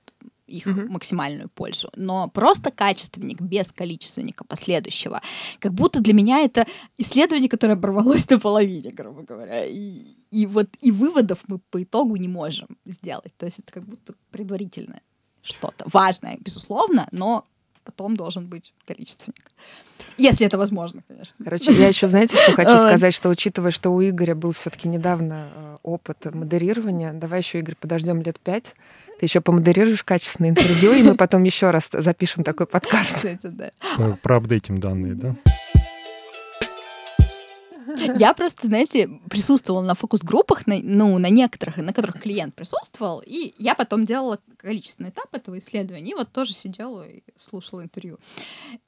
их 0.47 0.67
mm-hmm. 0.67 0.89
максимальную 0.89 1.49
пользу. 1.49 1.89
Но 1.95 2.29
просто 2.29 2.71
качественник 2.71 3.41
без 3.41 3.71
количественника 3.71 4.43
последующего, 4.43 5.21
как 5.59 5.73
будто 5.73 5.99
для 5.99 6.13
меня 6.13 6.39
это 6.39 6.65
исследование, 6.97 7.49
которое 7.49 7.73
оборвалось 7.73 8.29
на 8.29 8.39
половине, 8.39 8.91
грубо 8.91 9.23
говоря. 9.23 9.65
И, 9.65 10.01
и 10.31 10.45
вот 10.45 10.67
и 10.81 10.91
выводов 10.91 11.43
мы 11.47 11.59
по 11.59 11.81
итогу 11.81 12.15
не 12.15 12.27
можем 12.27 12.77
сделать. 12.85 13.33
То 13.37 13.45
есть 13.45 13.59
это 13.59 13.71
как 13.71 13.85
будто 13.85 14.13
предварительное 14.31 15.01
что-то. 15.41 15.85
Важное, 15.87 16.37
безусловно, 16.39 17.07
но 17.11 17.45
потом 17.85 18.17
должен 18.17 18.45
быть 18.47 18.73
количественник. 18.85 19.51
Если 20.17 20.45
это 20.45 20.57
возможно, 20.57 21.03
конечно. 21.07 21.43
Короче, 21.43 21.71
я 21.71 21.87
еще, 21.87 22.07
знаете, 22.07 22.37
что 22.37 22.51
хочу 22.53 22.77
сказать, 22.77 23.13
что 23.13 23.29
учитывая, 23.29 23.71
что 23.71 23.91
у 23.91 24.01
Игоря 24.01 24.35
был 24.35 24.51
все-таки 24.51 24.87
недавно 24.87 25.49
э, 25.55 25.77
опыт 25.83 26.25
модерирования, 26.33 27.13
давай 27.13 27.39
еще, 27.39 27.59
Игорь, 27.59 27.75
подождем 27.79 28.21
лет 28.21 28.39
пять, 28.39 28.75
ты 29.19 29.25
еще 29.25 29.39
помодерируешь 29.39 30.03
качественное 30.03 30.49
интервью, 30.49 30.93
и 30.93 31.03
мы 31.03 31.15
потом 31.15 31.43
еще 31.43 31.69
раз 31.71 31.89
запишем 31.91 32.43
такой 32.43 32.67
подкаст. 32.67 33.25
Проапдейтим 34.21 34.79
данные, 34.79 35.15
да? 35.15 35.35
Я 38.17 38.33
просто, 38.33 38.67
знаете, 38.67 39.09
присутствовала 39.29 39.81
на 39.83 39.95
фокус-группах, 39.95 40.67
на, 40.67 40.77
ну, 40.81 41.17
на 41.17 41.29
некоторых, 41.29 41.77
на 41.77 41.93
которых 41.93 42.21
клиент 42.21 42.55
присутствовал, 42.55 43.21
и 43.25 43.53
я 43.57 43.75
потом 43.75 44.05
делала 44.05 44.39
количественный 44.57 45.09
этап 45.09 45.33
этого 45.33 45.57
исследования, 45.59 46.11
и 46.11 46.15
вот 46.15 46.31
тоже 46.31 46.53
сидела 46.53 47.07
и 47.07 47.23
слушала 47.37 47.83
интервью. 47.83 48.17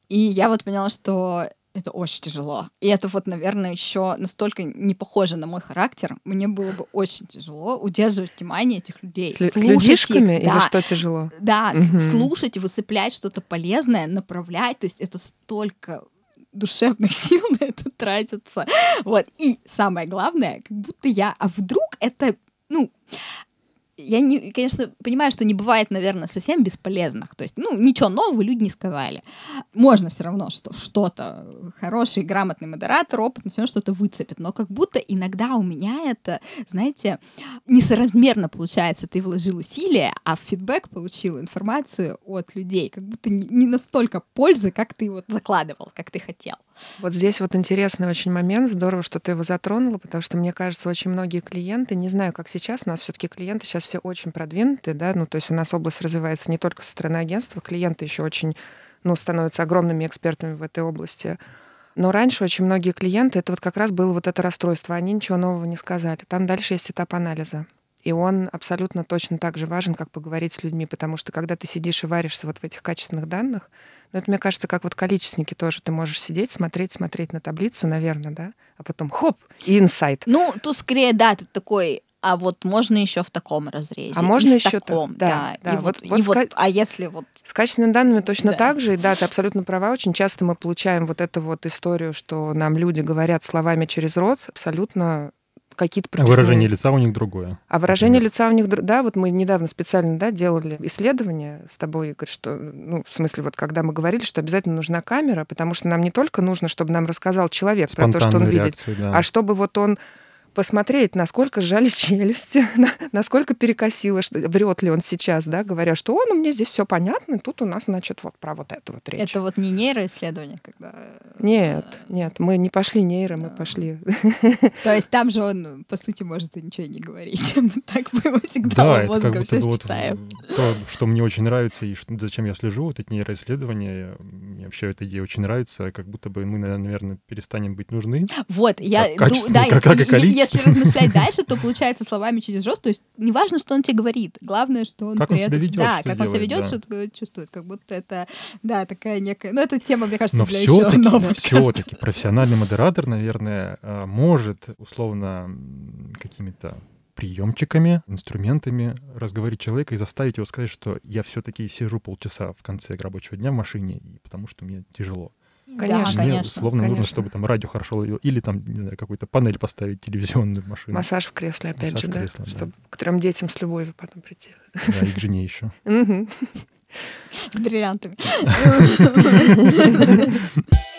И 0.10 0.20
я 0.20 0.50
вот 0.50 0.64
поняла, 0.64 0.90
что 0.90 1.48
это 1.78 1.92
очень 1.92 2.22
тяжело. 2.22 2.68
И 2.82 2.88
это 2.88 3.08
вот, 3.08 3.28
наверное, 3.28 3.72
еще 3.72 4.16
настолько 4.18 4.64
не 4.64 4.96
похоже 4.96 5.38
на 5.38 5.46
мой 5.46 5.62
характер. 5.62 6.18
Мне 6.26 6.48
было 6.48 6.72
бы 6.72 6.88
очень 6.92 7.28
тяжело 7.28 7.78
удерживать 7.78 8.32
внимание 8.38 8.80
этих 8.80 9.04
людей. 9.04 9.34
С, 9.34 9.52
слушать 9.52 10.00
с 10.00 10.10
их, 10.10 10.26
да, 10.26 10.36
или 10.36 10.60
что 10.60 10.82
тяжело? 10.82 11.32
Да, 11.40 11.74
угу. 11.76 12.00
слушать, 12.00 12.58
выцеплять 12.58 13.14
что-то 13.14 13.42
полезное, 13.42 14.08
направлять. 14.08 14.80
То 14.80 14.86
есть 14.86 15.02
это 15.02 15.20
столько 15.20 16.04
душевных 16.58 17.12
сил 17.16 17.44
на 17.60 17.66
это 17.66 17.90
тратится. 17.90 18.66
Вот. 19.04 19.28
И 19.38 19.60
самое 19.66 20.08
главное, 20.08 20.62
как 20.62 20.78
будто 20.78 21.08
я, 21.08 21.36
а 21.40 21.48
вдруг 21.48 21.84
это, 22.00 22.36
ну, 22.70 22.92
я, 23.98 24.20
не, 24.20 24.52
конечно, 24.52 24.92
понимаю, 25.04 25.32
что 25.32 25.44
не 25.44 25.56
бывает, 25.56 25.90
наверное, 25.90 26.28
совсем 26.28 26.64
бесполезных. 26.64 27.36
То 27.36 27.42
есть, 27.42 27.58
ну, 27.58 27.78
ничего 27.78 28.10
нового 28.10 28.42
люди 28.42 28.64
не 28.64 28.70
сказали. 28.70 29.24
Можно 29.74 30.10
все 30.10 30.24
равно 30.24 30.50
что, 30.52 30.72
что-то, 30.72 31.48
хороший, 31.80 32.24
грамотный 32.24 32.68
модератор, 32.68 33.20
опытный, 33.20 33.52
все 33.52 33.62
равно 33.62 33.68
что-то 33.68 33.94
выцепит. 33.94 34.38
Но 34.40 34.54
как 34.54 34.70
будто 34.70 35.00
иногда 35.00 35.56
у 35.56 35.64
меня 35.64 36.12
это, 36.12 36.40
знаете, 36.68 37.18
несоразмерно 37.66 38.50
получается. 38.50 39.08
Ты 39.08 39.22
вложил 39.22 39.58
усилия, 39.58 40.14
а 40.24 40.36
в 40.36 40.40
фидбэк 40.40 40.90
получил 40.90 41.40
информацию 41.40 42.20
от 42.24 42.56
людей. 42.56 42.90
Как 42.90 43.04
будто 43.04 43.32
не, 43.32 43.66
настолько 43.66 44.22
пользы, 44.34 44.72
как 44.72 44.94
ты 44.94 45.10
вот 45.10 45.26
закладывал, 45.28 45.92
как 45.96 46.12
ты 46.12 46.20
хотел. 46.20 46.56
Вот 47.00 47.14
здесь 47.14 47.42
вот 47.42 47.56
интересный 47.56 48.08
очень 48.08 48.32
момент. 48.32 48.72
Здорово, 48.72 49.02
что 49.02 49.20
ты 49.20 49.32
его 49.32 49.42
затронула, 49.42 49.98
потому 49.98 50.22
что, 50.22 50.38
мне 50.38 50.54
кажется, 50.54 50.88
очень 50.88 51.10
многие 51.10 51.40
клиенты, 51.40 51.96
не 51.96 52.10
знаю, 52.10 52.34
как 52.34 52.48
сейчас, 52.48 52.84
у 52.86 52.90
нас 52.90 53.02
все-таки 53.02 53.28
клиенты 53.28 53.66
сейчас 53.66 53.87
все 53.88 54.00
очень 54.00 54.32
продвинутые, 54.32 54.94
да, 54.94 55.14
ну, 55.16 55.26
то 55.26 55.36
есть 55.38 55.50
у 55.50 55.54
нас 55.54 55.74
область 55.74 56.02
развивается 56.02 56.52
не 56.52 56.58
только 56.58 56.84
со 56.84 56.92
стороны 56.92 57.18
агентства, 57.18 57.62
клиенты 57.62 58.06
еще 58.06 58.24
очень, 58.24 58.56
ну, 59.04 59.16
становятся 59.16 59.64
огромными 59.64 60.06
экспертами 60.06 60.54
в 60.54 60.62
этой 60.62 60.84
области. 60.84 61.38
Но 61.96 62.12
раньше 62.12 62.44
очень 62.44 62.66
многие 62.66 62.92
клиенты, 62.92 63.40
это 63.40 63.52
вот 63.54 63.62
как 63.62 63.78
раз 63.78 63.92
было 63.92 64.14
вот 64.14 64.28
это 64.28 64.42
расстройство, 64.42 64.96
они 64.96 65.14
ничего 65.14 65.38
нового 65.38 65.66
не 65.66 65.78
сказали. 65.78 66.20
Там 66.28 66.46
дальше 66.46 66.76
есть 66.76 66.92
этап 66.92 67.14
анализа. 67.14 67.66
И 68.04 68.12
он 68.12 68.50
абсолютно 68.52 69.04
точно 69.04 69.38
так 69.38 69.58
же 69.58 69.66
важен, 69.66 69.96
как 69.96 70.12
поговорить 70.12 70.54
с 70.54 70.64
людьми, 70.64 70.86
потому 70.86 71.18
что 71.18 71.32
когда 71.32 71.56
ты 71.56 71.66
сидишь 71.66 72.04
и 72.04 72.08
варишься 72.08 72.46
вот 72.46 72.60
в 72.60 72.64
этих 72.64 72.84
качественных 72.84 73.28
данных, 73.28 73.72
ну, 74.14 74.20
это, 74.20 74.30
мне 74.30 74.38
кажется, 74.38 74.68
как 74.68 74.84
вот 74.84 74.96
количественники 74.96 75.54
тоже. 75.54 75.82
Ты 75.82 75.92
можешь 75.92 76.22
сидеть, 76.22 76.52
смотреть, 76.52 76.92
смотреть 76.94 77.34
на 77.34 77.42
таблицу, 77.42 77.88
наверное, 77.88 78.32
да, 78.32 78.54
а 78.78 78.84
потом 78.84 79.10
хоп, 79.10 79.38
и 79.66 79.80
инсайт. 79.80 80.24
Ну, 80.26 80.54
тут 80.62 80.78
скорее, 80.78 81.14
да, 81.14 81.36
ты 81.36 81.46
такой 81.46 82.04
а 82.22 82.36
вот 82.36 82.66
можно 82.66 82.98
еще 82.98 83.24
в 83.24 83.30
таком 83.30 83.70
разрезе. 83.70 84.14
А 84.16 84.22
можно 84.22 84.54
еще 84.54 84.80
в 84.80 84.84
таком, 84.84 85.16
да, 85.16 85.56
да. 85.64 85.72
да. 85.72 85.74
И 85.74 85.78
вот, 85.78 86.00
вот, 86.04 86.20
и 86.20 86.22
вот, 86.24 86.38
а 86.56 86.68
если 86.68 87.08
вот 87.08 87.26
с 87.44 87.54
качественными 87.54 87.92
данными 87.92 88.22
точно 88.22 88.52
да. 88.52 88.58
так 88.58 88.80
же, 88.80 88.96
и 88.96 88.98
да, 88.98 89.16
ты 89.16 89.26
абсолютно 89.26 89.64
права. 89.64 89.92
Очень 89.92 90.14
часто 90.14 90.44
мы 90.44 90.56
получаем 90.56 91.06
вот 91.06 91.22
эту 91.22 91.42
вот 91.42 91.66
историю, 91.66 92.14
что 92.14 92.54
нам 92.54 92.78
люди 92.78 93.02
говорят 93.02 93.44
словами 93.44 93.86
через 93.86 94.18
рот, 94.18 94.40
абсолютно 94.48 95.32
какие-то 95.76 96.10
прописные... 96.10 96.34
А 96.34 96.36
выражение 96.36 96.68
лица 96.68 96.92
у 96.92 96.98
них 96.98 97.14
другое. 97.14 97.60
А 97.68 97.80
выражение 97.80 98.20
например. 98.20 98.32
лица 98.32 98.50
у 98.50 98.52
них... 98.52 98.68
Да, 98.68 99.04
вот 99.04 99.16
мы 99.16 99.30
недавно 99.30 99.68
специально 99.68 100.18
да, 100.18 100.32
делали 100.32 100.78
исследование 100.80 101.64
с 101.70 101.78
тобой, 101.78 102.10
Игорь, 102.10 102.28
что, 102.28 102.56
ну, 102.56 103.04
в 103.08 103.14
смысле, 103.14 103.44
вот 103.44 103.56
когда 103.56 103.84
мы 103.84 103.94
говорили, 103.94 104.24
что 104.24 104.42
обязательно 104.42 104.76
нужна 104.76 105.02
камера, 105.02 105.46
потому 105.46 105.76
что 105.76 105.88
нам 105.88 106.02
не 106.02 106.12
только 106.12 106.42
нужно, 106.42 106.68
чтобы 106.68 106.92
нам 106.92 107.06
рассказал 107.06 107.48
человек 107.48 107.92
про 107.92 108.12
то, 108.12 108.20
что 108.20 108.38
он 108.38 108.46
видит, 108.48 108.84
да. 108.98 109.16
а 109.16 109.22
чтобы 109.22 109.54
вот 109.54 109.78
он 109.78 109.98
посмотреть, 110.58 111.14
насколько 111.14 111.62
сжались 111.62 111.96
челюсти, 112.08 112.66
насколько 113.12 113.54
перекосило, 113.54 114.24
что, 114.24 114.40
врет 114.40 114.82
ли 114.82 114.90
он 114.90 115.02
сейчас, 115.02 115.48
да, 115.48 115.64
говоря, 115.64 115.94
что 115.94 116.16
он, 116.16 116.32
у 116.32 116.34
меня 116.34 116.52
здесь 116.52 116.70
все 116.70 116.84
понятно, 116.84 117.38
тут 117.38 117.62
у 117.62 117.66
нас, 117.66 117.84
значит, 117.86 118.24
вот 118.24 118.36
про 118.40 118.56
вот 118.56 118.72
это 118.72 118.92
вот 118.92 119.08
речь. 119.08 119.22
Это 119.22 119.42
вот 119.42 119.58
не 119.58 119.70
нейроисследование, 119.70 120.58
когда... 120.64 120.92
Э, 120.96 121.20
нет, 121.38 121.86
нет, 122.10 122.40
мы 122.40 122.58
не 122.58 122.70
пошли 122.70 123.04
нейро, 123.04 123.38
мы 123.40 123.52
пошли... 123.52 124.00
То 124.84 124.96
есть 124.96 125.12
там 125.12 125.30
же 125.30 125.44
он, 125.44 125.86
по 125.88 125.96
сути, 125.96 126.24
может 126.24 126.58
и 126.58 126.62
ничего 126.64 126.88
не 126.88 127.02
говорить. 127.02 127.56
Так 127.86 128.12
мы 128.12 128.22
его 128.24 128.40
всегда 128.44 129.02
да, 129.02 129.04
мозгом 129.08 129.44
все 129.44 129.62
считаем. 129.62 130.28
То, 130.56 130.74
что 130.92 131.06
мне 131.06 131.22
очень 131.22 131.44
нравится 131.44 131.86
и 131.86 131.96
зачем 132.20 132.46
я 132.46 132.56
слежу, 132.56 132.86
вот 132.86 133.00
эти 133.00 133.14
нейроисследования, 133.14 134.16
мне 134.20 134.66
вообще 134.66 134.90
эта 134.90 135.06
идея 135.06 135.22
очень 135.22 135.44
нравится, 135.44 135.92
как 135.92 136.08
будто 136.08 136.32
бы 136.32 136.48
мы, 136.48 136.58
наверное, 136.58 137.20
перестанем 137.28 137.76
быть 137.76 137.92
нужны. 137.92 138.26
Вот, 138.50 138.80
я... 138.80 139.08
Да, 139.50 139.66
если 140.54 140.70
размышлять 140.70 141.14
дальше, 141.14 141.44
то 141.44 141.56
получается 141.58 142.04
словами 142.04 142.40
через 142.40 142.64
жест. 142.64 142.82
То 142.82 142.90
есть 142.90 143.04
неважно, 143.18 143.60
что 143.60 143.76
он 143.76 143.84
тебе 143.84 143.98
говорит. 143.98 144.38
Главное, 144.42 144.86
что 144.86 145.08
он 145.08 145.18
как 145.18 145.30
при 145.30 145.36
он 145.36 145.46
себя 145.48 145.58
ведет, 145.58 145.78
Да, 145.78 145.98
как 145.98 146.04
делает, 146.04 146.22
он 146.22 146.28
себя 146.30 146.40
ведет, 146.40 146.62
да. 146.62 146.68
что 146.68 147.12
чувствует. 147.12 147.50
Как 147.50 147.66
будто 147.66 147.96
это, 147.96 148.28
да, 148.64 148.86
такая 148.86 149.20
некая... 149.20 149.54
Ну, 149.54 149.62
это 149.62 149.80
тема, 149.80 150.08
мне 150.08 150.18
кажется, 150.18 150.38
Но 150.38 150.46
для 150.46 150.62
еще 150.62 150.86
одного 150.86 151.30
все-таки 151.34 151.96
профессиональный 151.96 152.58
модератор, 152.58 153.08
наверное, 153.08 153.80
а, 153.82 154.06
может 154.06 154.70
условно 154.78 155.50
какими-то 156.20 156.76
приемчиками, 157.18 158.04
инструментами 158.08 158.96
разговорить 159.16 159.60
человека 159.60 159.96
и 159.96 159.98
заставить 159.98 160.38
его 160.38 160.46
сказать, 160.46 160.70
что 160.70 161.00
я 161.04 161.24
все-таки 161.24 161.68
сижу 161.68 162.00
полчаса 162.00 162.54
в 162.54 162.62
конце 162.62 162.96
рабочего 162.96 163.36
дня 163.36 163.52
в 163.52 163.56
машине, 163.56 164.02
потому 164.24 164.48
что 164.48 164.64
мне 164.64 164.84
тяжело. 164.96 165.34
Конечно, 165.78 166.24
Мне, 166.24 166.32
конечно. 166.32 166.60
условно, 166.60 166.80
конечно. 166.80 166.90
нужно, 166.90 167.06
чтобы 167.06 167.30
там 167.30 167.46
радио 167.46 167.70
хорошо 167.70 167.98
ловило, 167.98 168.18
или 168.24 168.40
там, 168.40 168.64
не 168.66 168.80
знаю, 168.80 168.98
какую-то 168.98 169.28
панель 169.28 169.60
поставить 169.60 170.02
телевизионную 170.02 170.64
машину. 170.68 170.98
Массаж 170.98 171.26
в 171.28 171.34
кресле, 171.34 171.72
опять 171.72 171.94
Массаж 171.94 172.02
же, 172.02 172.08
да? 172.08 172.20
кресла, 172.20 172.46
Чтобы 172.46 172.72
к 172.90 172.98
трем 172.98 173.20
детям 173.20 173.50
с 173.50 173.62
любовью 173.62 173.94
потом 173.96 174.22
прийти. 174.22 174.52
Да, 174.74 175.06
и 175.06 175.12
к 175.12 175.18
жене 175.18 175.44
еще. 175.44 175.72
С 177.32 177.60
бриллиантами. 177.60 178.16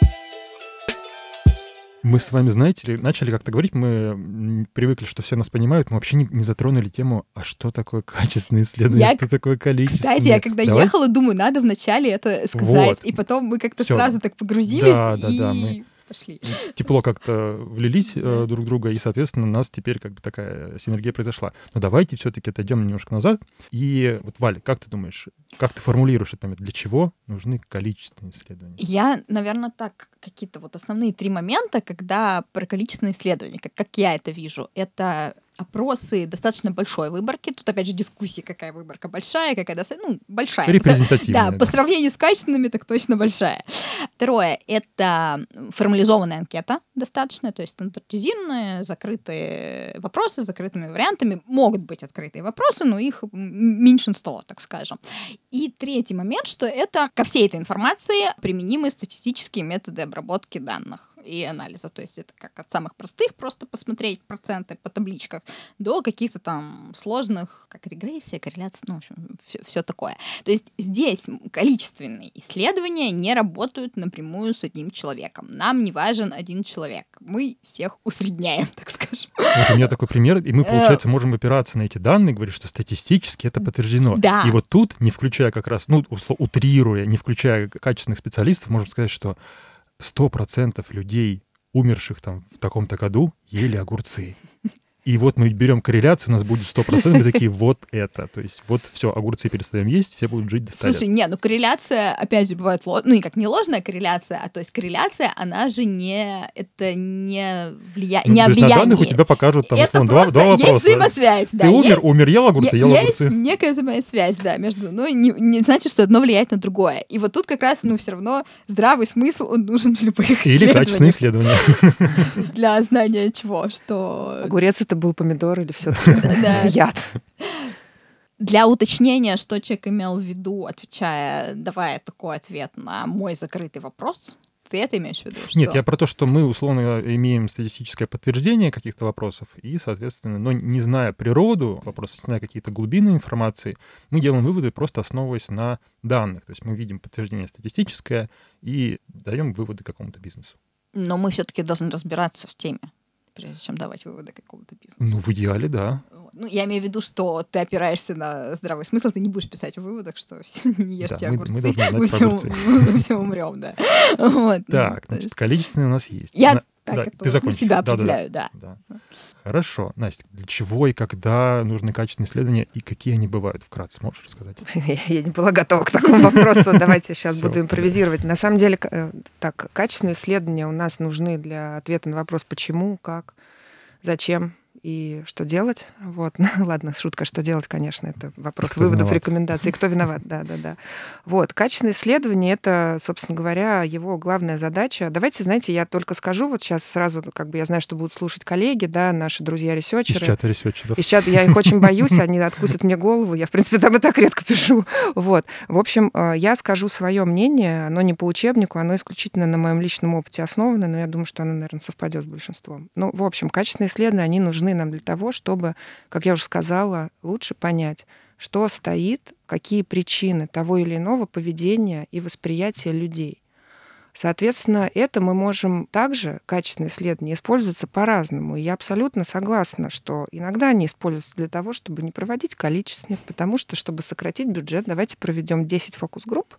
Мы 2.04 2.20
с 2.20 2.30
вами, 2.30 2.48
знаете 2.48 2.86
ли, 2.86 2.96
начали 2.96 3.30
как-то 3.30 3.50
говорить, 3.50 3.74
мы 3.74 4.66
привыкли, 4.72 5.04
что 5.04 5.22
все 5.22 5.34
нас 5.36 5.50
понимают, 5.50 5.90
мы 5.90 5.96
вообще 5.96 6.16
не, 6.16 6.28
не 6.30 6.44
затронули 6.44 6.88
тему, 6.88 7.24
а 7.34 7.42
что 7.42 7.70
такое 7.70 8.02
качественное 8.02 8.62
исследование, 8.62 9.08
Я, 9.10 9.16
что 9.16 9.28
такое 9.28 9.56
количество. 9.56 9.98
Кстати, 9.98 10.28
я 10.28 10.40
когда 10.40 10.64
Давайте- 10.64 10.86
ехала, 10.86 11.08
думаю, 11.08 11.36
надо 11.36 11.60
вначале 11.60 12.10
это 12.10 12.46
сказать. 12.46 12.88
Вот. 12.88 13.04
И 13.04 13.12
потом 13.12 13.46
мы 13.46 13.58
как-то 13.58 13.82
сразу 13.84 14.20
так 14.20 14.36
погрузились 14.36 14.92
Да, 14.94 15.16
да, 15.16 15.28
и 15.28 15.38
да, 15.38 15.52
мы- 15.54 15.84
пошли. 16.08 16.40
тепло 16.74 17.00
как-то 17.00 17.50
влились 17.52 18.12
э, 18.16 18.46
друг 18.48 18.64
друга, 18.64 18.90
и, 18.90 18.98
соответственно, 18.98 19.46
у 19.46 19.50
нас 19.50 19.70
теперь 19.70 19.98
как 19.98 20.12
бы 20.12 20.20
такая 20.20 20.78
синергия 20.78 21.12
произошла. 21.12 21.52
Но 21.74 21.80
давайте 21.80 22.16
все-таки 22.16 22.50
отойдем 22.50 22.84
немножко 22.84 23.14
назад. 23.14 23.40
И 23.70 24.18
вот, 24.22 24.36
Валя, 24.38 24.60
как 24.60 24.80
ты 24.80 24.90
думаешь, 24.90 25.28
как 25.56 25.72
ты 25.72 25.80
формулируешь 25.80 26.30
этот 26.30 26.44
момент? 26.44 26.60
Для 26.60 26.72
чего 26.72 27.12
нужны 27.26 27.60
количественные 27.68 28.32
исследования? 28.32 28.76
Я, 28.78 29.22
наверное, 29.28 29.72
так, 29.76 30.08
какие-то 30.20 30.60
вот 30.60 30.74
основные 30.74 31.12
три 31.12 31.30
момента, 31.30 31.80
когда 31.80 32.44
про 32.52 32.66
количественные 32.66 33.12
исследования, 33.12 33.58
как, 33.58 33.74
как 33.74 33.88
я 33.96 34.14
это 34.14 34.30
вижу, 34.30 34.70
это 34.74 35.34
опросы 35.58 36.26
достаточно 36.26 36.70
большой 36.70 37.10
выборки. 37.10 37.50
Тут, 37.50 37.68
опять 37.68 37.86
же, 37.86 37.92
дискуссии, 37.92 38.40
какая 38.40 38.72
выборка 38.72 39.08
большая, 39.08 39.54
какая 39.54 39.76
достаточно, 39.76 40.12
ну, 40.12 40.20
большая. 40.28 40.68
Репрезентативная. 40.68 41.50
Да, 41.50 41.58
по 41.58 41.66
сравнению 41.66 42.10
с 42.10 42.16
качественными, 42.16 42.68
так 42.68 42.84
точно 42.84 43.16
большая. 43.16 43.62
Второе— 44.14 44.58
это 44.66 45.44
формализованная 45.70 46.38
анкета 46.38 46.80
достаточно, 46.94 47.52
то 47.52 47.62
есть 47.62 47.74
стандартизированные, 47.74 48.84
закрытые 48.84 49.98
вопросы 49.98 50.42
с 50.42 50.46
закрытыми 50.46 50.88
вариантами. 50.88 51.42
Могут 51.46 51.82
быть 51.82 52.02
открытые 52.02 52.42
вопросы, 52.42 52.84
но 52.84 52.98
их 52.98 53.24
меньшинство, 53.32 54.42
так 54.46 54.60
скажем. 54.60 54.98
И 55.50 55.72
третий 55.76 56.14
момент, 56.14 56.46
что 56.46 56.66
это 56.66 57.08
ко 57.14 57.24
всей 57.24 57.46
этой 57.46 57.58
информации 57.58 58.32
применимы 58.40 58.90
статистические 58.90 59.64
методы 59.64 60.02
обработки 60.02 60.58
данных 60.58 61.07
и 61.24 61.44
анализа. 61.44 61.88
То 61.88 62.02
есть 62.02 62.18
это 62.18 62.32
как 62.36 62.58
от 62.58 62.70
самых 62.70 62.94
простых, 62.96 63.34
просто 63.34 63.66
посмотреть 63.66 64.20
проценты 64.22 64.76
по 64.82 64.90
табличках, 64.90 65.42
до 65.78 66.02
каких-то 66.02 66.38
там 66.38 66.92
сложных, 66.94 67.66
как 67.68 67.86
регрессия, 67.86 68.38
корреляция, 68.38 68.82
ну, 68.88 68.94
в 68.94 68.98
общем, 68.98 69.38
все, 69.64 69.82
такое. 69.82 70.16
То 70.44 70.50
есть 70.50 70.72
здесь 70.78 71.26
количественные 71.50 72.30
исследования 72.38 73.10
не 73.10 73.34
работают 73.34 73.96
напрямую 73.96 74.54
с 74.54 74.64
одним 74.64 74.90
человеком. 74.90 75.48
Нам 75.50 75.82
не 75.84 75.92
важен 75.92 76.32
один 76.32 76.62
человек. 76.62 77.06
Мы 77.20 77.56
всех 77.62 77.98
усредняем, 78.04 78.66
так 78.74 78.90
скажем. 78.90 79.30
Вот 79.36 79.70
у 79.70 79.76
меня 79.76 79.88
такой 79.88 80.08
пример, 80.08 80.38
и 80.38 80.52
мы, 80.52 80.62
Э. 80.62 80.64
получается, 80.64 81.08
можем 81.08 81.34
опираться 81.34 81.78
на 81.78 81.82
эти 81.82 81.98
данные, 81.98 82.34
говорить, 82.34 82.54
что 82.54 82.68
статистически 82.68 83.46
это 83.46 83.60
подтверждено. 83.60 84.16
Да. 84.16 84.42
И 84.46 84.50
вот 84.50 84.68
тут, 84.68 85.00
не 85.00 85.10
включая 85.10 85.50
как 85.50 85.66
раз, 85.66 85.88
ну, 85.88 86.04
утрируя, 86.38 87.04
не 87.06 87.16
включая 87.16 87.68
качественных 87.68 88.18
специалистов, 88.18 88.70
можем 88.70 88.88
сказать, 88.88 89.10
что 89.10 89.36
100% 90.00 90.84
людей, 90.90 91.42
умерших 91.72 92.20
там 92.20 92.44
в 92.50 92.58
таком-то 92.58 92.96
году, 92.96 93.34
ели 93.46 93.76
огурцы. 93.76 94.36
И 95.08 95.16
вот 95.16 95.38
мы 95.38 95.48
берем 95.48 95.80
корреляцию, 95.80 96.28
у 96.28 96.32
нас 96.32 96.44
будет 96.44 96.64
100%, 96.64 97.16
мы 97.16 97.24
такие, 97.24 97.48
вот 97.48 97.78
это. 97.92 98.28
То 98.28 98.42
есть 98.42 98.62
вот 98.68 98.82
все, 98.92 99.10
огурцы 99.10 99.48
перестаем 99.48 99.86
есть, 99.86 100.16
все 100.16 100.28
будут 100.28 100.50
жить 100.50 100.66
до 100.66 100.76
100 100.76 100.86
лет. 100.86 100.94
Слушай, 100.94 101.08
не, 101.08 101.26
ну 101.26 101.38
корреляция, 101.38 102.12
опять 102.12 102.46
же, 102.46 102.56
бывает, 102.56 102.82
ло- 102.84 103.00
ну, 103.02 103.14
и 103.14 103.20
как 103.22 103.34
не 103.36 103.46
ложная 103.46 103.80
корреляция, 103.80 104.38
а 104.44 104.50
то 104.50 104.60
есть 104.60 104.70
корреляция, 104.70 105.32
она 105.34 105.70
же 105.70 105.86
не, 105.86 106.46
это 106.54 106.92
не, 106.92 107.72
влия... 107.94 108.20
Ну, 108.26 108.34
не 108.34 108.44
то 108.44 108.50
есть 108.50 108.60
на 108.60 108.68
данных 108.68 109.00
у 109.00 109.04
тебя 109.06 109.24
покажут 109.24 109.66
там, 109.68 109.78
это 109.78 110.02
условно, 110.02 110.08
два, 110.10 110.26
два 110.26 110.42
есть 110.42 110.60
вопроса. 110.60 110.84
взаимосвязь, 110.84 111.48
да. 111.52 111.64
Ты 111.64 111.70
умер, 111.70 111.88
есть- 111.88 112.04
умер, 112.04 112.28
ел 112.28 112.46
огурцы, 112.46 112.76
ел 112.76 112.88
есть 112.90 113.22
огурцы. 113.22 113.34
некая 113.34 113.72
взаимосвязь, 113.72 114.36
да, 114.36 114.58
между, 114.58 114.92
но 114.92 115.08
не, 115.08 115.32
не 115.38 115.60
значит, 115.62 115.90
что 115.90 116.02
одно 116.02 116.20
влияет 116.20 116.50
на 116.50 116.58
другое. 116.58 116.98
И 117.08 117.16
вот 117.16 117.32
тут 117.32 117.46
как 117.46 117.62
раз, 117.62 117.82
ну, 117.82 117.96
все 117.96 118.10
равно 118.10 118.44
здравый 118.66 119.06
смысл, 119.06 119.48
он 119.52 119.64
нужен 119.64 119.96
в 119.96 120.02
любых 120.02 120.28
Или 120.46 120.70
качественные 120.70 121.12
исследования. 121.12 121.56
для 122.54 122.82
знания 122.82 123.30
чего, 123.30 123.70
что... 123.70 124.42
Огурец 124.44 124.82
это 124.82 124.97
был 124.98 125.14
помидор 125.14 125.60
или 125.60 125.72
все-таки 125.72 126.10
яд? 126.68 126.96
Для 128.38 128.68
уточнения, 128.68 129.36
что 129.36 129.60
человек 129.60 129.88
имел 129.88 130.16
в 130.18 130.22
виду, 130.22 130.66
отвечая, 130.66 131.54
давая 131.54 131.98
такой 131.98 132.36
ответ 132.36 132.70
на 132.76 133.06
мой 133.06 133.34
закрытый 133.34 133.82
вопрос, 133.82 134.38
ты 134.68 134.78
это 134.78 134.96
имеешь 134.98 135.22
в 135.22 135.26
виду? 135.26 135.40
Нет, 135.56 135.70
что- 135.70 135.76
я 135.76 135.82
про 135.82 135.96
то, 135.96 136.06
что 136.06 136.26
мы 136.26 136.44
условно 136.44 137.00
имеем 137.00 137.48
статистическое 137.48 138.06
подтверждение 138.06 138.70
каких-то 138.70 139.06
вопросов, 139.06 139.48
и, 139.62 139.78
соответственно, 139.78 140.38
но 140.38 140.52
не 140.52 140.80
зная 140.80 141.12
природу 141.12 141.82
вопросов, 141.84 142.18
не 142.18 142.24
зная 142.26 142.40
какие-то 142.40 142.70
глубины 142.70 143.10
информации, 143.10 143.76
мы 144.10 144.20
делаем 144.20 144.44
выводы 144.44 144.70
просто 144.70 145.00
основываясь 145.00 145.48
на 145.48 145.80
данных. 146.02 146.44
То 146.44 146.52
есть 146.52 146.64
мы 146.64 146.76
видим 146.76 147.00
подтверждение 147.00 147.48
статистическое 147.48 148.30
и 148.60 149.00
даем 149.08 149.52
выводы 149.52 149.82
какому-то 149.82 150.20
бизнесу. 150.20 150.56
Но 150.94 151.16
мы 151.18 151.30
все-таки 151.30 151.62
должны 151.62 151.90
разбираться 151.90 152.46
в 152.46 152.54
теме, 152.54 152.78
прежде 153.38 153.56
чем 153.58 153.76
давать 153.78 154.04
выводы 154.04 154.32
какому-то 154.32 154.74
бизнесу. 154.74 155.14
Ну, 155.16 155.20
в 155.20 155.28
идеале, 155.28 155.68
да. 155.68 156.02
Ну, 156.32 156.46
я 156.46 156.64
имею 156.64 156.82
в 156.82 156.84
виду, 156.84 157.00
что 157.00 157.42
ты 157.48 157.60
опираешься 157.60 158.14
на 158.14 158.54
здравый 158.54 158.84
смысл, 158.84 159.10
ты 159.10 159.20
не 159.20 159.28
будешь 159.28 159.48
писать 159.48 159.76
в 159.78 159.82
выводах, 159.82 160.16
что 160.16 160.42
все, 160.42 160.72
не 160.76 160.96
ешьте 160.96 161.16
Да, 161.20 161.28
мы- 161.30 161.36
мы 161.38 161.44
огурцы, 161.44 161.60
знать 161.60 161.92
мы, 161.92 161.98
про 161.98 162.06
все, 162.06 162.26
огурцы. 162.26 162.48
мы 162.66 162.98
все 162.98 163.14
умрем, 163.16 163.60
да. 163.60 163.74
Вот, 164.18 164.58
ну, 164.66 164.72
Так, 164.72 165.00
то 165.02 165.06
значит, 165.08 165.24
есть 165.24 165.34
количественные 165.34 165.88
у 165.88 165.92
нас 165.92 166.06
есть. 166.06 166.34
Я 166.34 166.54
На- 166.54 166.62
так 166.84 166.96
да, 166.96 167.02
это 167.02 167.10
ты 167.40 167.40
вот 167.40 167.54
себя 167.54 167.78
определяю, 167.78 168.30
да. 168.30 168.48
Да. 168.54 168.78
Хорошо. 169.48 169.92
Настя, 169.96 170.24
для 170.30 170.44
чего 170.44 170.88
и 170.88 170.92
когда 170.92 171.62
нужны 171.64 171.90
качественные 171.94 172.28
исследования, 172.28 172.66
и 172.74 172.80
какие 172.80 173.14
они 173.14 173.26
бывают? 173.26 173.62
Вкратце 173.62 173.98
можешь 174.02 174.22
рассказать? 174.26 174.58
Я 175.06 175.22
не 175.22 175.30
была 175.30 175.52
готова 175.52 175.84
к 175.84 175.90
такому 175.90 176.20
вопросу. 176.20 176.78
Давайте 176.78 177.14
сейчас 177.14 177.40
буду 177.40 177.60
импровизировать. 177.60 178.24
На 178.24 178.36
самом 178.36 178.58
деле, 178.58 178.78
э, 178.90 179.10
так, 179.38 179.70
качественные 179.72 180.12
исследования 180.12 180.68
у 180.68 180.70
нас 180.70 180.98
нужны 180.98 181.38
для 181.38 181.78
ответа 181.78 182.10
на 182.10 182.16
вопрос, 182.16 182.44
почему, 182.44 182.98
как, 182.98 183.32
зачем 184.02 184.52
и 184.82 185.22
что 185.26 185.44
делать. 185.44 185.86
Вот. 186.00 186.34
Ладно, 186.58 186.92
шутка, 186.96 187.24
что 187.24 187.42
делать, 187.42 187.66
конечно, 187.66 188.08
это 188.08 188.32
вопрос 188.36 188.72
кто 188.72 188.80
выводов, 188.80 189.00
виноват. 189.00 189.14
рекомендаций. 189.14 189.72
Кто 189.72 189.86
виноват, 189.86 190.22
да, 190.24 190.44
да, 190.44 190.54
да. 190.56 190.76
Вот. 191.24 191.52
Качественное 191.52 191.92
исследование— 191.92 192.52
это, 192.54 192.96
собственно 193.00 193.36
говоря, 193.36 193.82
его 193.82 194.18
главная 194.18 194.56
задача. 194.56 195.10
Давайте, 195.10 195.44
знаете, 195.44 195.72
я 195.72 195.86
только 195.86 196.14
скажу, 196.14 196.48
вот 196.48 196.62
сейчас 196.62 196.84
сразу, 196.84 197.22
как 197.32 197.50
бы 197.50 197.58
я 197.58 197.64
знаю, 197.64 197.80
что 197.80 197.96
будут 197.96 198.12
слушать 198.12 198.44
коллеги, 198.44 198.86
да, 198.86 199.12
наши 199.12 199.42
Из 199.42 199.46
друзья-ресерчеры. 199.46 200.24
чата 200.24 200.46
ресерчеров. 200.48 200.98
Из 200.98 201.06
чата 201.06 201.30
я 201.30 201.44
их 201.44 201.56
очень 201.56 201.80
боюсь, 201.80 202.18
они 202.18 202.38
откусят 202.38 202.84
мне 202.84 202.96
голову. 202.96 203.34
Я, 203.34 203.46
в 203.46 203.50
принципе, 203.50 203.78
там 203.78 203.96
и 203.96 203.98
так 203.98 204.18
редко 204.18 204.44
пишу. 204.44 204.84
Вот. 205.14 205.44
В 205.68 205.78
общем, 205.78 206.10
э, 206.14 206.34
я 206.36 206.56
скажу 206.56 206.88
свое 206.88 207.24
мнение. 207.24 207.86
Оно 207.86 208.02
не 208.02 208.14
по 208.14 208.24
учебнику, 208.24 208.78
оно 208.78 208.94
исключительно 208.94 209.46
на 209.46 209.58
моем 209.58 209.80
личном 209.80 210.14
опыте 210.14 210.42
основано, 210.42 210.86
но 210.86 210.98
я 210.98 211.06
думаю, 211.06 211.26
что 211.26 211.42
оно, 211.42 211.54
наверное, 211.54 211.80
совпадет 211.80 212.24
с 212.24 212.26
большинством. 212.26 212.88
Ну, 212.96 213.10
в 213.12 213.22
общем, 213.22 213.50
качественные 213.50 213.88
исследования, 213.88 214.24
они 214.24 214.40
нужны 214.40 214.67
нам 214.74 214.90
для 214.90 215.00
того, 215.00 215.32
чтобы, 215.32 215.74
как 216.08 216.26
я 216.26 216.34
уже 216.34 216.42
сказала, 216.44 217.10
лучше 217.22 217.54
понять, 217.54 218.06
что 218.36 218.66
стоит, 218.68 219.34
какие 219.46 219.82
причины 219.82 220.46
того 220.46 220.78
или 220.78 220.96
иного 220.96 221.26
поведения 221.26 222.06
и 222.10 222.20
восприятия 222.20 222.92
людей. 222.92 223.42
Соответственно, 224.20 224.90
это 224.94 225.20
мы 225.20 225.32
можем 225.32 225.86
также, 225.86 226.40
качественные 226.44 226.90
исследования, 226.90 227.34
используются 227.34 227.86
по-разному. 227.86 228.56
И 228.56 228.62
я 228.62 228.74
абсолютно 228.74 229.22
согласна, 229.22 229.90
что 229.90 230.26
иногда 230.32 230.70
они 230.70 230.86
используются 230.86 231.36
для 231.36 231.46
того, 231.46 231.72
чтобы 231.72 232.02
не 232.02 232.10
проводить 232.10 232.56
количественных, 232.56 233.20
потому 233.20 233.58
что, 233.58 233.76
чтобы 233.76 234.02
сократить 234.02 234.48
бюджет, 234.48 234.86
давайте 234.86 235.16
проведем 235.16 235.68
10 235.68 235.94
фокус-групп, 235.94 236.56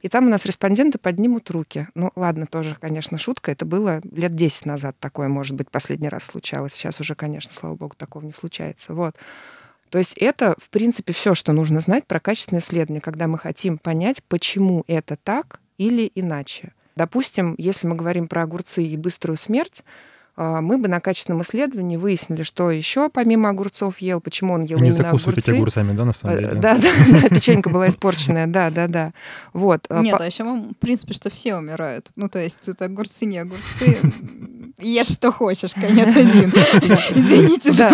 и 0.00 0.08
там 0.08 0.24
у 0.24 0.30
нас 0.30 0.46
респонденты 0.46 0.96
поднимут 0.96 1.50
руки. 1.50 1.86
Ну, 1.94 2.12
ладно, 2.16 2.46
тоже, 2.46 2.78
конечно, 2.80 3.18
шутка. 3.18 3.52
Это 3.52 3.66
было 3.66 4.00
лет 4.10 4.32
10 4.34 4.64
назад 4.64 4.96
такое, 4.98 5.28
может 5.28 5.54
быть, 5.54 5.70
последний 5.70 6.08
раз 6.08 6.24
случалось. 6.24 6.72
Сейчас 6.72 6.98
уже, 6.98 7.14
конечно, 7.14 7.52
слава 7.52 7.74
богу, 7.74 7.94
такого 7.94 8.24
не 8.24 8.32
случается. 8.32 8.94
Вот. 8.94 9.16
То 9.90 9.98
есть 9.98 10.14
это, 10.16 10.54
в 10.56 10.70
принципе, 10.70 11.12
все, 11.12 11.34
что 11.34 11.52
нужно 11.52 11.80
знать 11.80 12.06
про 12.06 12.20
качественное 12.20 12.62
исследование, 12.62 13.02
когда 13.02 13.26
мы 13.26 13.36
хотим 13.36 13.76
понять, 13.76 14.24
почему 14.24 14.84
это 14.86 15.16
так 15.16 15.60
или 15.76 16.10
иначе. 16.14 16.72
Допустим, 16.96 17.54
если 17.58 17.86
мы 17.86 17.94
говорим 17.94 18.28
про 18.28 18.42
огурцы 18.42 18.84
и 18.84 18.96
быструю 18.96 19.36
смерть, 19.36 19.82
а, 20.34 20.62
мы 20.62 20.78
бы 20.78 20.88
на 20.88 21.00
качественном 21.00 21.42
исследовании 21.42 21.96
выяснили, 21.98 22.42
что 22.42 22.70
еще 22.70 23.10
помимо 23.10 23.50
огурцов 23.50 23.98
ел, 23.98 24.20
почему 24.20 24.54
он 24.54 24.62
ел 24.62 24.78
Не 24.78 24.84
именно 24.88 24.96
закусывать 24.96 25.36
огурцы. 25.38 25.50
эти 25.50 25.56
огурцами, 25.58 25.92
да, 25.94 26.04
на 26.06 26.12
самом 26.14 26.36
Э, 26.36 26.38
деле? 26.38 26.54
Да, 26.54 26.74
да, 26.78 26.88
да, 27.22 27.28
печенька 27.28 27.68
была 27.68 27.88
испорченная, 27.88 28.46
да, 28.46 28.70
да, 28.70 28.86
да. 28.88 29.12
Вот. 29.52 29.86
Нет, 29.90 30.18
а 30.20 30.24
еще, 30.24 30.44
в 30.44 30.74
принципе, 30.80 31.12
что 31.12 31.28
все 31.28 31.54
умирают. 31.56 32.10
Ну, 32.16 32.28
то 32.30 32.38
есть, 32.38 32.66
это 32.68 32.86
огурцы, 32.86 33.26
не 33.26 33.38
огурцы. 33.38 33.98
Ешь, 34.82 35.08
что 35.08 35.30
хочешь, 35.30 35.74
конец 35.74 36.16
один. 36.16 36.50
Извините 37.14 37.72
за 37.72 37.90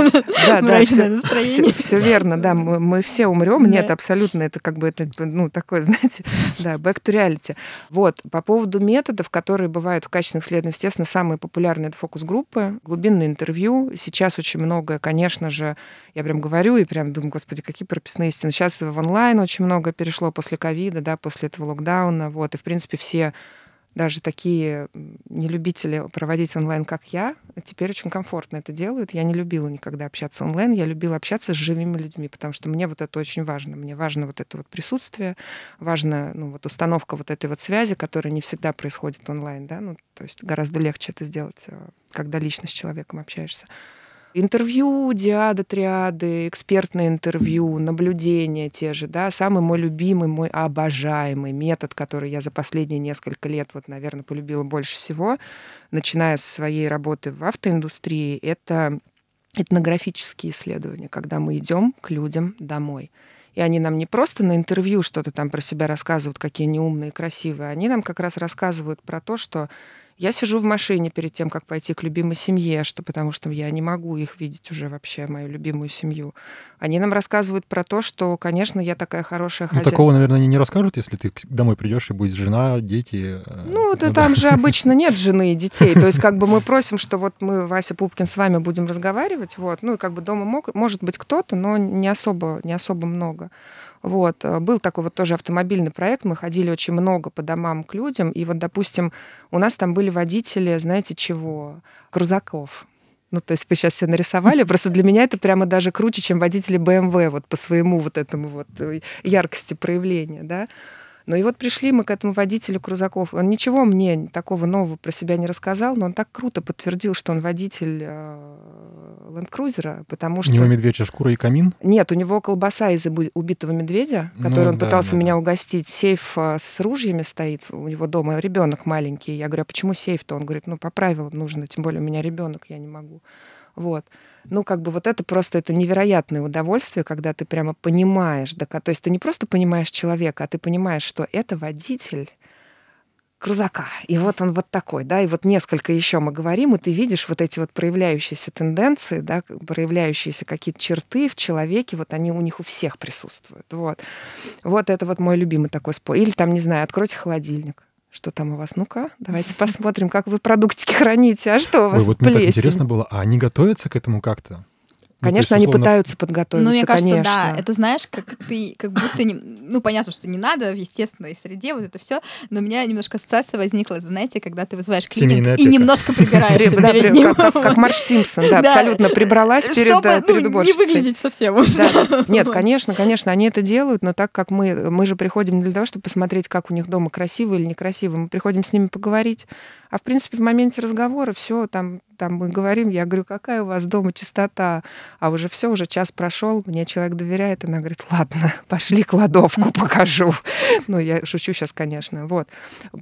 мрачное 0.63 1.11
настроение. 1.11 1.73
все 1.75 1.99
верно, 2.01 2.41
да, 2.41 2.55
мы, 2.55 3.03
все 3.03 3.27
умрем. 3.27 3.71
Нет, 3.71 3.91
абсолютно, 3.91 4.43
это 4.43 4.61
как 4.61 4.79
бы 4.79 4.89
это, 4.89 5.09
ну, 5.19 5.51
такое, 5.51 5.83
знаете, 5.83 6.25
да, 6.59 6.75
back 6.75 7.03
to 7.03 7.13
reality. 7.13 7.57
Вот, 7.91 8.21
по 8.31 8.43
поводу 8.43 8.81
методов, 8.81 9.29
которые 9.31 9.69
бывают 9.69 10.07
в 10.07 10.09
качественных 10.09 10.47
исследованиях, 10.47 10.75
естественно, 10.75 11.07
самые 11.07 11.39
популярные 11.39 11.89
это 11.89 11.99
фокус-группы, 11.99 12.79
глубинные 12.83 13.29
интервью. 13.29 13.93
Сейчас 13.97 14.39
очень 14.39 14.61
много, 14.61 14.99
конечно 14.99 15.51
же, 15.51 15.77
я 16.15 16.25
прям 16.25 16.41
говорю 16.41 16.77
и 16.77 16.85
прям 16.85 17.13
думаю, 17.13 17.31
господи, 17.31 17.63
какие 17.63 17.87
прописные 17.87 18.31
истины. 18.31 18.51
Сейчас 18.51 18.81
в 18.81 18.99
онлайн 18.99 19.39
очень 19.41 19.65
много 19.65 19.93
перешло 19.93 20.33
после 20.33 20.57
ковида, 20.57 21.01
да, 21.01 21.17
после 21.17 21.49
этого 21.49 21.67
локдауна, 21.67 22.31
вот, 22.31 22.55
и, 22.55 22.59
в 22.59 22.63
принципе, 22.63 22.97
все 22.97 23.35
даже 23.99 24.21
такие 24.21 24.89
нелюбители 25.29 26.05
проводить 26.13 26.55
онлайн, 26.55 26.85
как 26.85 27.13
я, 27.13 27.35
теперь 27.65 27.91
очень 27.91 28.11
комфортно 28.11 28.59
это 28.59 28.71
делают. 28.71 29.11
Я 29.11 29.25
не 29.25 29.35
любила 29.35 29.67
никогда 29.69 30.07
общаться 30.07 30.45
онлайн, 30.45 30.73
я 30.73 30.85
любила 30.85 31.17
общаться 31.17 31.53
с 31.53 31.57
живыми 31.57 31.99
людьми, 31.99 32.29
потому 32.29 32.53
что 32.53 32.69
мне 32.69 32.87
вот 32.87 33.03
это 33.03 33.19
очень 33.19 33.43
важно. 33.43 33.77
Мне 33.77 33.97
важно 33.97 34.27
вот 34.27 34.41
это 34.41 34.59
вот 34.59 34.69
присутствие, 34.69 35.37
важно 35.81 36.31
ну, 36.35 36.53
вот 36.53 36.65
установка 36.65 37.17
вот 37.17 37.31
этой 37.33 37.51
вот 37.51 37.59
связи, 37.59 37.97
которая 37.97 38.33
не 38.33 38.41
всегда 38.41 38.73
происходит 38.73 39.29
онлайн, 39.29 39.67
да, 39.67 39.81
ну, 39.81 39.97
то 40.15 40.23
есть 40.23 40.45
гораздо 40.45 40.79
легче 40.79 41.11
это 41.11 41.25
сделать, 41.25 41.65
э, 41.67 41.77
когда 42.13 42.39
лично 42.39 42.69
с 42.69 42.73
человеком 42.73 43.19
общаешься. 43.19 43.67
Интервью, 44.41 45.13
диады, 45.15 45.65
триады, 45.65 46.47
экспертные 46.47 47.09
интервью, 47.09 47.81
наблюдения 47.81 48.71
те 48.71 48.95
же, 48.95 49.09
да, 49.09 49.33
самый 49.33 49.63
мой 49.63 49.79
любимый, 49.79 50.29
мой 50.29 50.47
обожаемый 50.47 51.51
метод, 51.51 51.93
который 51.93 52.31
я 52.31 52.41
за 52.41 52.53
последние 52.53 53.01
несколько 53.01 53.49
лет, 53.49 53.71
вот, 53.75 53.89
наверное, 53.89 54.23
полюбила 54.23 54.63
больше 54.63 54.95
всего, 54.95 55.39
начиная 55.91 56.37
с 56.37 56.45
своей 56.45 56.87
работы 56.87 57.33
в 57.33 57.43
автоиндустрии, 57.43 58.39
это 58.39 59.01
этнографические 59.57 60.53
исследования, 60.53 61.09
когда 61.09 61.41
мы 61.41 61.59
идем 61.59 61.93
к 62.01 62.11
людям 62.11 62.55
домой. 62.61 63.11
И 63.57 63.61
они 63.61 63.81
нам 63.81 63.99
не 63.99 64.07
просто 64.07 64.45
на 64.45 64.55
интервью 64.55 65.03
что-то 65.03 65.33
там 65.33 65.51
про 65.51 65.61
себя 65.61 65.89
рассказывают, 65.89 66.39
какие 66.39 66.69
они 66.69 66.79
умные, 66.79 67.11
красивые, 67.11 67.71
они 67.71 67.89
нам 67.89 68.05
как 68.05 68.21
раз 68.21 68.37
рассказывают 68.37 69.03
про 69.03 69.21
то, 69.21 69.37
что 69.37 69.69
я 70.19 70.33
сижу 70.33 70.59
в 70.59 70.65
машине 70.65 71.11
перед 71.11 71.33
тем, 71.33 71.49
как 71.49 71.65
пойти 71.65 71.95
к 71.95 72.03
любимой 72.03 72.35
семье, 72.35 72.83
что 72.83 73.05
потому 73.05 73.31
что 73.31 73.51
я 73.51 73.71
не 73.71 73.81
могу 73.81 74.17
их 74.17 74.41
видеть 74.41 74.69
уже 74.73 74.89
вообще, 74.89 75.29
мою 75.29 75.49
любимую 75.49 75.89
семью. 75.89 76.35
Они 76.81 76.99
нам 76.99 77.13
рассказывают 77.13 77.67
про 77.67 77.85
то, 77.85 78.03
что, 78.03 78.37
конечно, 78.37 78.81
я 78.81 78.97
такая 78.97 79.23
хорошая 79.23 79.69
хозяйка. 79.69 79.89
Ну, 79.89 79.91
такого, 79.91 80.13
наверное, 80.13 80.39
они 80.39 80.49
не 80.49 80.59
расскажут, 80.59 80.97
если 80.97 81.17
ты 81.17 81.33
домой 81.45 81.77
придешь 81.77 82.11
и 82.11 82.15
будет 82.15 82.35
жена, 82.35 82.81
дети. 82.81 83.41
Э, 83.47 83.65
ну, 83.67 83.95
да, 83.95 84.09
ну, 84.09 84.13
там 84.13 84.35
да. 84.35 84.41
же 84.41 84.49
обычно 84.49 84.93
нет 84.93 85.15
жены 85.17 85.53
и 85.53 85.55
детей. 85.55 85.95
То 85.95 86.07
есть, 86.07 86.21
как 86.21 86.37
бы 86.37 86.49
мы 86.49 86.61
просим, 86.61 86.99
что 86.99 87.17
вот 87.17 87.35
мы, 87.39 87.69
Вася 87.69 87.95
Пупкин, 87.95 88.27
с 88.27 88.37
вами 88.37 88.59
будем 88.59 88.87
разговаривать, 88.87 89.57
вот, 89.57 89.83
ну 89.83 89.95
и 89.95 89.97
как 89.97 90.13
бы 90.13 90.21
дома 90.21 90.45
мог, 90.45 90.75
может 90.75 91.03
быть 91.03 91.17
кто-то, 91.17 91.55
но 91.55 91.77
не 91.77 92.09
особо, 92.09 92.61
не 92.65 92.73
особо 92.73 93.07
много. 93.07 93.51
Вот. 94.03 94.45
Э, 94.45 94.61
был 94.61 94.81
такой 94.81 95.05
вот 95.05 95.15
тоже 95.15 95.35
автомобильный 95.35 95.91
проект, 95.91 96.25
мы 96.25 96.37
ходили 96.37 96.71
очень 96.71 96.95
много 96.95 97.31
по 97.31 97.43
домам 97.43 97.85
к 97.85 97.95
людям, 97.95 98.31
и 98.31 98.45
вот, 98.45 98.59
допустим, 98.59 99.13
у 99.51 99.59
нас 99.59 99.77
там 99.77 99.95
были 99.95 100.11
водители, 100.11 100.77
знаете, 100.79 101.15
чего? 101.15 101.81
Крузаков. 102.11 102.87
Ну, 103.31 103.41
то 103.41 103.53
есть 103.53 103.67
вы 103.69 103.77
сейчас 103.77 103.93
все 103.93 104.07
нарисовали. 104.07 104.63
Просто 104.63 104.89
для 104.89 105.03
меня 105.03 105.25
это 105.25 105.37
прямо 105.37 105.67
даже 105.67 105.93
круче, 105.93 106.23
чем 106.23 106.39
водители 106.39 106.79
BMW, 106.79 107.29
вот 107.29 107.47
по 107.47 107.57
своему 107.57 107.99
вот 107.99 108.17
этому 108.17 108.49
вот 108.49 108.69
э, 108.79 109.01
яркости 109.23 109.75
проявления, 109.75 110.43
да. 110.43 110.67
Ну 111.29 111.37
и 111.37 111.43
вот 111.43 111.59
пришли 111.59 111.93
мы 111.93 112.05
к 112.05 112.11
этому 112.11 112.33
водителю 112.33 112.81
Крузаков. 112.81 113.35
Он 113.35 113.51
ничего 113.51 113.85
мне 113.85 114.31
такого 114.33 114.65
нового 114.65 114.97
про 114.97 115.13
себя 115.13 115.37
не 115.37 115.47
рассказал, 115.47 115.95
но 115.95 116.07
он 116.07 116.15
так 116.15 116.33
круто 116.33 116.63
подтвердил, 116.63 117.13
что 117.13 117.33
он 117.33 117.41
водитель 117.41 118.03
э, 118.03 119.29
ленд-крузера, 119.35 120.05
потому 120.09 120.41
что... 120.43 120.53
У 120.53 120.55
него 120.55 120.65
медвежья 120.65 121.05
шкура 121.05 121.31
и 121.31 121.37
камин? 121.37 121.75
Нет, 121.83 122.11
у 122.13 122.15
него 122.15 122.41
колбаса 122.41 122.89
из 122.93 123.07
убитого 123.35 123.73
медведя, 123.73 124.33
который 124.41 124.65
ну, 124.65 124.71
он 124.71 124.79
да, 124.79 124.87
пытался 124.87 125.11
да, 125.11 125.17
меня 125.19 125.37
угостить. 125.37 125.87
Сейф 125.87 126.39
э, 126.39 126.57
с 126.59 126.81
ружьями 126.81 127.21
стоит 127.21 127.67
у 127.73 127.89
него 127.89 128.07
дома, 128.07 128.39
ребенок 128.39 128.87
маленький. 128.87 129.33
Я 129.33 129.49
говорю, 129.49 129.63
а 129.63 129.67
почему 129.67 129.93
сейф-то? 129.93 130.35
Он 130.35 130.47
говорит, 130.47 130.67
ну, 130.67 130.79
по 130.79 130.91
правилам 130.91 131.35
нужно, 131.35 131.67
тем 131.67 131.83
более 131.83 132.01
у 132.01 132.05
меня 132.05 132.23
ребенок, 132.23 132.65
я 132.71 132.79
не 132.79 132.89
могу. 132.89 133.21
Вот. 133.77 134.07
Ну, 134.51 134.65
как 134.65 134.83
бы 134.83 134.91
вот 134.91 135.07
это 135.07 135.23
просто 135.25 135.59
это 135.59 135.73
невероятное 135.73 136.43
удовольствие, 136.43 137.05
когда 137.05 137.33
ты 137.33 137.45
прямо 137.45 137.75
понимаешь, 137.75 138.55
да, 138.55 138.67
то 138.67 138.91
есть 138.91 139.03
ты 139.03 139.11
не 139.11 139.19
просто 139.19 139.47
понимаешь 139.47 139.91
человека, 139.91 140.45
а 140.45 140.47
ты 140.47 140.59
понимаешь, 140.59 141.03
что 141.03 141.27
это 141.33 141.57
водитель 141.57 142.31
крузака. 143.39 143.87
И 144.07 144.19
вот 144.19 144.41
он 144.41 144.53
вот 144.53 144.67
такой, 144.71 145.05
да, 145.05 145.21
и 145.21 145.27
вот 145.27 145.45
несколько 145.45 145.93
еще 145.93 146.19
мы 146.19 146.33
говорим, 146.33 146.75
и 146.75 146.79
ты 146.79 146.93
видишь 146.93 147.29
вот 147.29 147.41
эти 147.41 147.59
вот 147.59 147.71
проявляющиеся 147.71 148.51
тенденции, 148.51 149.21
да, 149.21 149.43
проявляющиеся 149.67 150.45
какие-то 150.45 150.81
черты 150.81 151.29
в 151.29 151.37
человеке, 151.37 151.97
вот 151.97 152.13
они 152.13 152.33
у 152.33 152.41
них 152.41 152.61
у 152.61 152.63
всех 152.63 152.99
присутствуют. 152.99 153.67
Вот. 153.71 154.01
Вот 154.65 154.91
это 154.91 155.07
вот 155.07 155.21
мой 155.21 155.37
любимый 155.37 155.69
такой 155.69 155.95
способ. 155.95 156.21
Или 156.21 156.33
там, 156.33 156.53
не 156.53 156.61
знаю, 156.61 156.85
откройте 156.85 157.17
холодильник. 157.17 157.88
Что 158.11 158.31
там 158.31 158.53
у 158.53 158.57
вас? 158.57 158.75
Ну-ка, 158.77 159.11
давайте 159.19 159.55
посмотрим, 159.55 160.09
как 160.09 160.27
вы 160.27 160.39
продуктики 160.39 160.93
храните. 160.93 161.53
А 161.53 161.59
что 161.59 161.87
у 161.87 161.91
вас 161.91 162.03
Ой, 162.03 162.07
вот 162.07 162.21
мне 162.23 162.33
так 162.33 162.43
интересно 162.43 162.85
было, 162.85 163.07
а 163.11 163.21
они 163.21 163.39
готовятся 163.39 163.89
к 163.91 163.97
этому 163.97 164.21
как-то? 164.21 164.65
Ну, 165.21 165.31
конечно, 165.31 165.57
есть, 165.57 165.65
условно... 165.65 165.75
они 165.75 165.85
пытаются 165.85 166.17
подготовиться, 166.17 166.65
Ну, 166.65 166.77
мне 166.77 166.87
кажется, 166.87 167.11
конечно. 167.11 167.33
да. 167.53 167.59
Это 167.59 167.73
знаешь, 167.73 168.07
как 168.09 168.37
ты, 168.49 168.77
как 168.79 168.93
будто 168.93 169.25
не... 169.25 169.35
Ну, 169.35 169.81
понятно, 169.81 170.13
что 170.13 170.29
не 170.29 170.39
надо 170.39 170.71
в 170.71 170.77
естественной 170.77 171.35
среде, 171.35 171.75
вот 171.75 171.83
это 171.83 171.99
все, 171.99 172.21
но 172.51 172.61
у 172.61 172.63
меня 172.63 172.85
немножко 172.85 173.17
ассоциация 173.17 173.59
возникла, 173.59 174.01
знаете, 174.01 174.41
когда 174.41 174.65
ты 174.65 174.77
вызываешь 174.77 175.09
клининг 175.09 175.59
и 175.59 175.67
немножко 175.67 176.13
прибираешься 176.13 176.77
перед 176.77 177.13
ним. 177.13 177.35
Как 177.35 177.77
Марш 177.77 177.97
Симпсон, 177.97 178.45
да, 178.49 178.59
абсолютно 178.61 179.09
прибралась 179.09 179.69
перед 179.69 179.89
перед 180.03 180.53
ну, 180.53 180.63
не 180.63 180.73
выглядеть 180.73 181.17
совсем 181.17 181.57
уже. 181.57 181.89
Нет, 182.29 182.49
конечно, 182.49 182.95
конечно, 182.95 183.33
они 183.33 183.49
это 183.49 183.63
делают, 183.63 184.03
но 184.03 184.13
так 184.13 184.31
как 184.31 184.51
мы, 184.51 184.91
мы 184.91 185.05
же 185.07 185.17
приходим 185.17 185.59
не 185.59 185.65
для 185.65 185.73
того, 185.73 185.87
чтобы 185.87 186.03
посмотреть, 186.03 186.49
как 186.49 186.71
у 186.71 186.75
них 186.75 186.89
дома 186.89 187.11
красиво 187.11 187.55
или 187.55 187.65
некрасиво, 187.65 188.17
мы 188.17 188.29
приходим 188.29 188.63
с 188.63 188.73
ними 188.73 188.87
поговорить. 188.87 189.47
А 189.91 189.99
в 189.99 190.03
принципе, 190.03 190.37
в 190.37 190.41
моменте 190.41 190.81
разговора 190.81 191.33
все 191.33 191.67
там, 191.67 192.01
там 192.19 192.35
мы 192.35 192.49
говорим, 192.49 192.89
я 192.89 193.07
говорю, 193.07 193.25
какая 193.25 193.63
у 193.63 193.67
вас 193.67 193.87
дома 193.87 194.13
чистота, 194.13 194.83
а 195.21 195.31
уже 195.31 195.49
все, 195.49 195.71
уже 195.71 195.87
час 195.87 196.13
прошел, 196.13 196.63
мне 196.67 196.85
человек 196.85 197.15
доверяет, 197.15 197.65
она 197.65 197.79
говорит, 197.79 198.05
ладно, 198.11 198.53
пошли 198.69 199.03
кладовку 199.03 199.73
покажу. 199.73 200.33
Ну, 200.89 200.99
я 200.99 201.25
шучу 201.25 201.53
сейчас, 201.53 201.73
конечно. 201.73 202.27
Вот. 202.27 202.49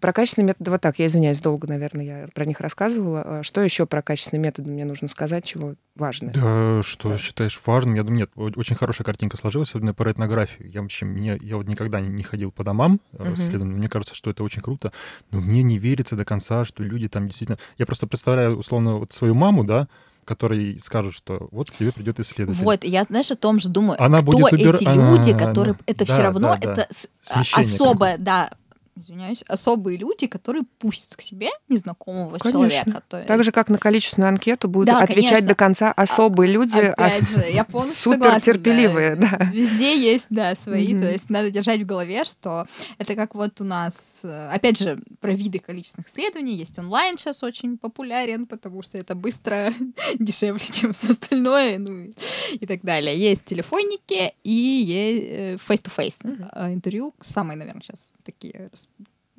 Про 0.01 0.13
качественные 0.13 0.49
методы 0.49 0.71
вот 0.71 0.81
так, 0.81 0.99
я 0.99 1.07
извиняюсь, 1.07 1.41
долго, 1.41 1.67
наверное, 1.67 2.05
я 2.05 2.29
про 2.35 2.45
них 2.45 2.61
рассказывала. 2.61 3.23
А 3.23 3.43
что 3.43 3.63
еще 3.63 3.87
про 3.87 4.03
качественные 4.03 4.43
методы 4.43 4.71
мне 4.71 4.85
нужно 4.85 5.09
сказать, 5.09 5.45
чего 5.45 5.75
важно? 5.97 6.33
Да, 6.33 6.83
что 6.83 7.11
да. 7.11 7.19
считаешь 7.19 7.59
важным? 7.65 7.95
Я 7.95 8.03
думаю, 8.03 8.19
нет, 8.21 8.31
очень 8.57 8.77
хорошая 8.77 9.05
картинка 9.05 9.37
сложилась, 9.37 9.71
особенно 9.71 9.95
про 9.95 10.13
этнографию. 10.13 10.71
Я 10.71 10.83
вообще, 10.83 11.07
мне, 11.07 11.39
я 11.41 11.57
вот 11.57 11.67
никогда 11.67 12.01
не, 12.01 12.23
ходил 12.23 12.53
по 12.53 12.65
домам, 12.65 13.01
следом, 13.37 13.69
мне 13.69 13.89
кажется, 13.89 14.15
что 14.15 14.31
это 14.31 14.45
очень 14.45 14.61
круто, 14.61 14.93
но 15.31 15.41
мне 15.41 15.63
не 15.63 15.79
верится 15.79 16.17
до 16.17 16.25
конца, 16.25 16.65
что 16.65 16.76
люди 16.85 17.09
там 17.09 17.27
действительно... 17.27 17.59
Я 17.79 17.87
просто 17.87 18.07
представляю, 18.07 18.59
условно, 18.59 18.97
вот 18.97 19.13
свою 19.13 19.35
маму, 19.35 19.65
да, 19.65 19.89
который 20.25 20.81
скажут, 20.81 21.15
что 21.15 21.49
вот 21.53 21.71
к 21.71 21.75
тебе 21.75 21.93
придет 21.93 22.19
исследователь. 22.21 22.65
Вот, 22.65 22.85
я, 22.85 23.05
знаешь, 23.05 23.31
о 23.31 23.37
том 23.37 23.61
же 23.61 23.69
думаю, 23.69 24.03
Она 24.03 24.19
кто 24.19 24.33
будет 24.33 24.53
выбир... 24.53 24.75
эти 24.75 24.85
люди, 24.85 25.31
а, 25.31 25.39
которые... 25.39 25.75
Да, 25.75 25.81
это 25.87 26.05
да, 26.07 26.13
все 26.13 26.23
равно, 26.23 26.49
да, 26.49 26.59
это 26.61 26.89
да. 27.25 27.43
особое, 27.55 28.19
да, 28.19 28.51
извиняюсь, 28.97 29.43
особые 29.49 29.97
люди, 29.97 30.27
которые 30.27 30.65
пустят 30.79 31.17
к 31.17 31.21
себе 31.21 31.51
незнакомого 31.69 32.39
конечно. 32.39 32.53
человека. 32.53 33.03
То 33.09 33.17
есть... 33.19 33.29
Так 33.29 33.43
же, 33.43 33.53
как 33.53 33.69
на 33.69 33.79
количественную 33.79 34.29
анкету 34.29 34.69
будут 34.69 34.89
да, 34.89 35.01
отвечать 35.01 35.31
конечно. 35.31 35.49
до 35.49 35.55
конца 35.55 35.93
особые 35.93 36.51
а, 36.51 36.53
люди, 36.53 36.79
опять 36.79 37.23
а... 37.23 37.25
же, 37.25 37.51
я 37.51 37.65
полностью 37.65 38.13
супер 38.13 38.27
согласна, 38.27 38.53
терпеливые. 38.53 39.17
Да. 39.17 39.31
Да. 39.31 39.51
Везде 39.53 39.99
есть, 40.01 40.27
да, 40.31 40.55
свои. 40.55 40.95
Mm-hmm. 40.95 41.01
То 41.01 41.13
есть 41.13 41.31
надо 41.31 41.51
держать 41.51 41.83
в 41.83 41.87
голове, 41.87 42.25
что 42.25 42.67
это 42.99 43.15
как 43.15 43.35
вот 43.35 43.61
у 43.61 43.65
нас, 43.65 44.25
опять 44.25 44.79
же, 44.79 44.99
про 45.21 45.33
виды 45.33 45.59
количественных 45.59 46.09
исследований. 46.09 46.55
Есть 46.55 46.79
онлайн 46.79 47.19
сейчас 47.19 47.43
очень 47.43 47.79
популярен, 47.79 48.47
потому 48.47 48.83
что 48.83 48.99
это 48.99 49.15
быстро, 49.15 49.73
дешевле, 50.19 50.61
чем 50.61 50.93
все 50.93 51.11
остальное, 51.11 51.79
ну 51.79 52.11
и 52.53 52.67
так 52.67 52.83
далее. 52.83 53.17
Есть 53.19 53.45
телефонники 53.45 54.33
и 54.45 54.51
есть 54.51 55.25
э, 55.27 55.55
face-to-face 55.57 56.21
mm-hmm. 56.23 56.75
интервью. 56.75 57.15
Самые, 57.21 57.57
наверное, 57.57 57.83
сейчас 57.83 58.13
такие 58.25 58.71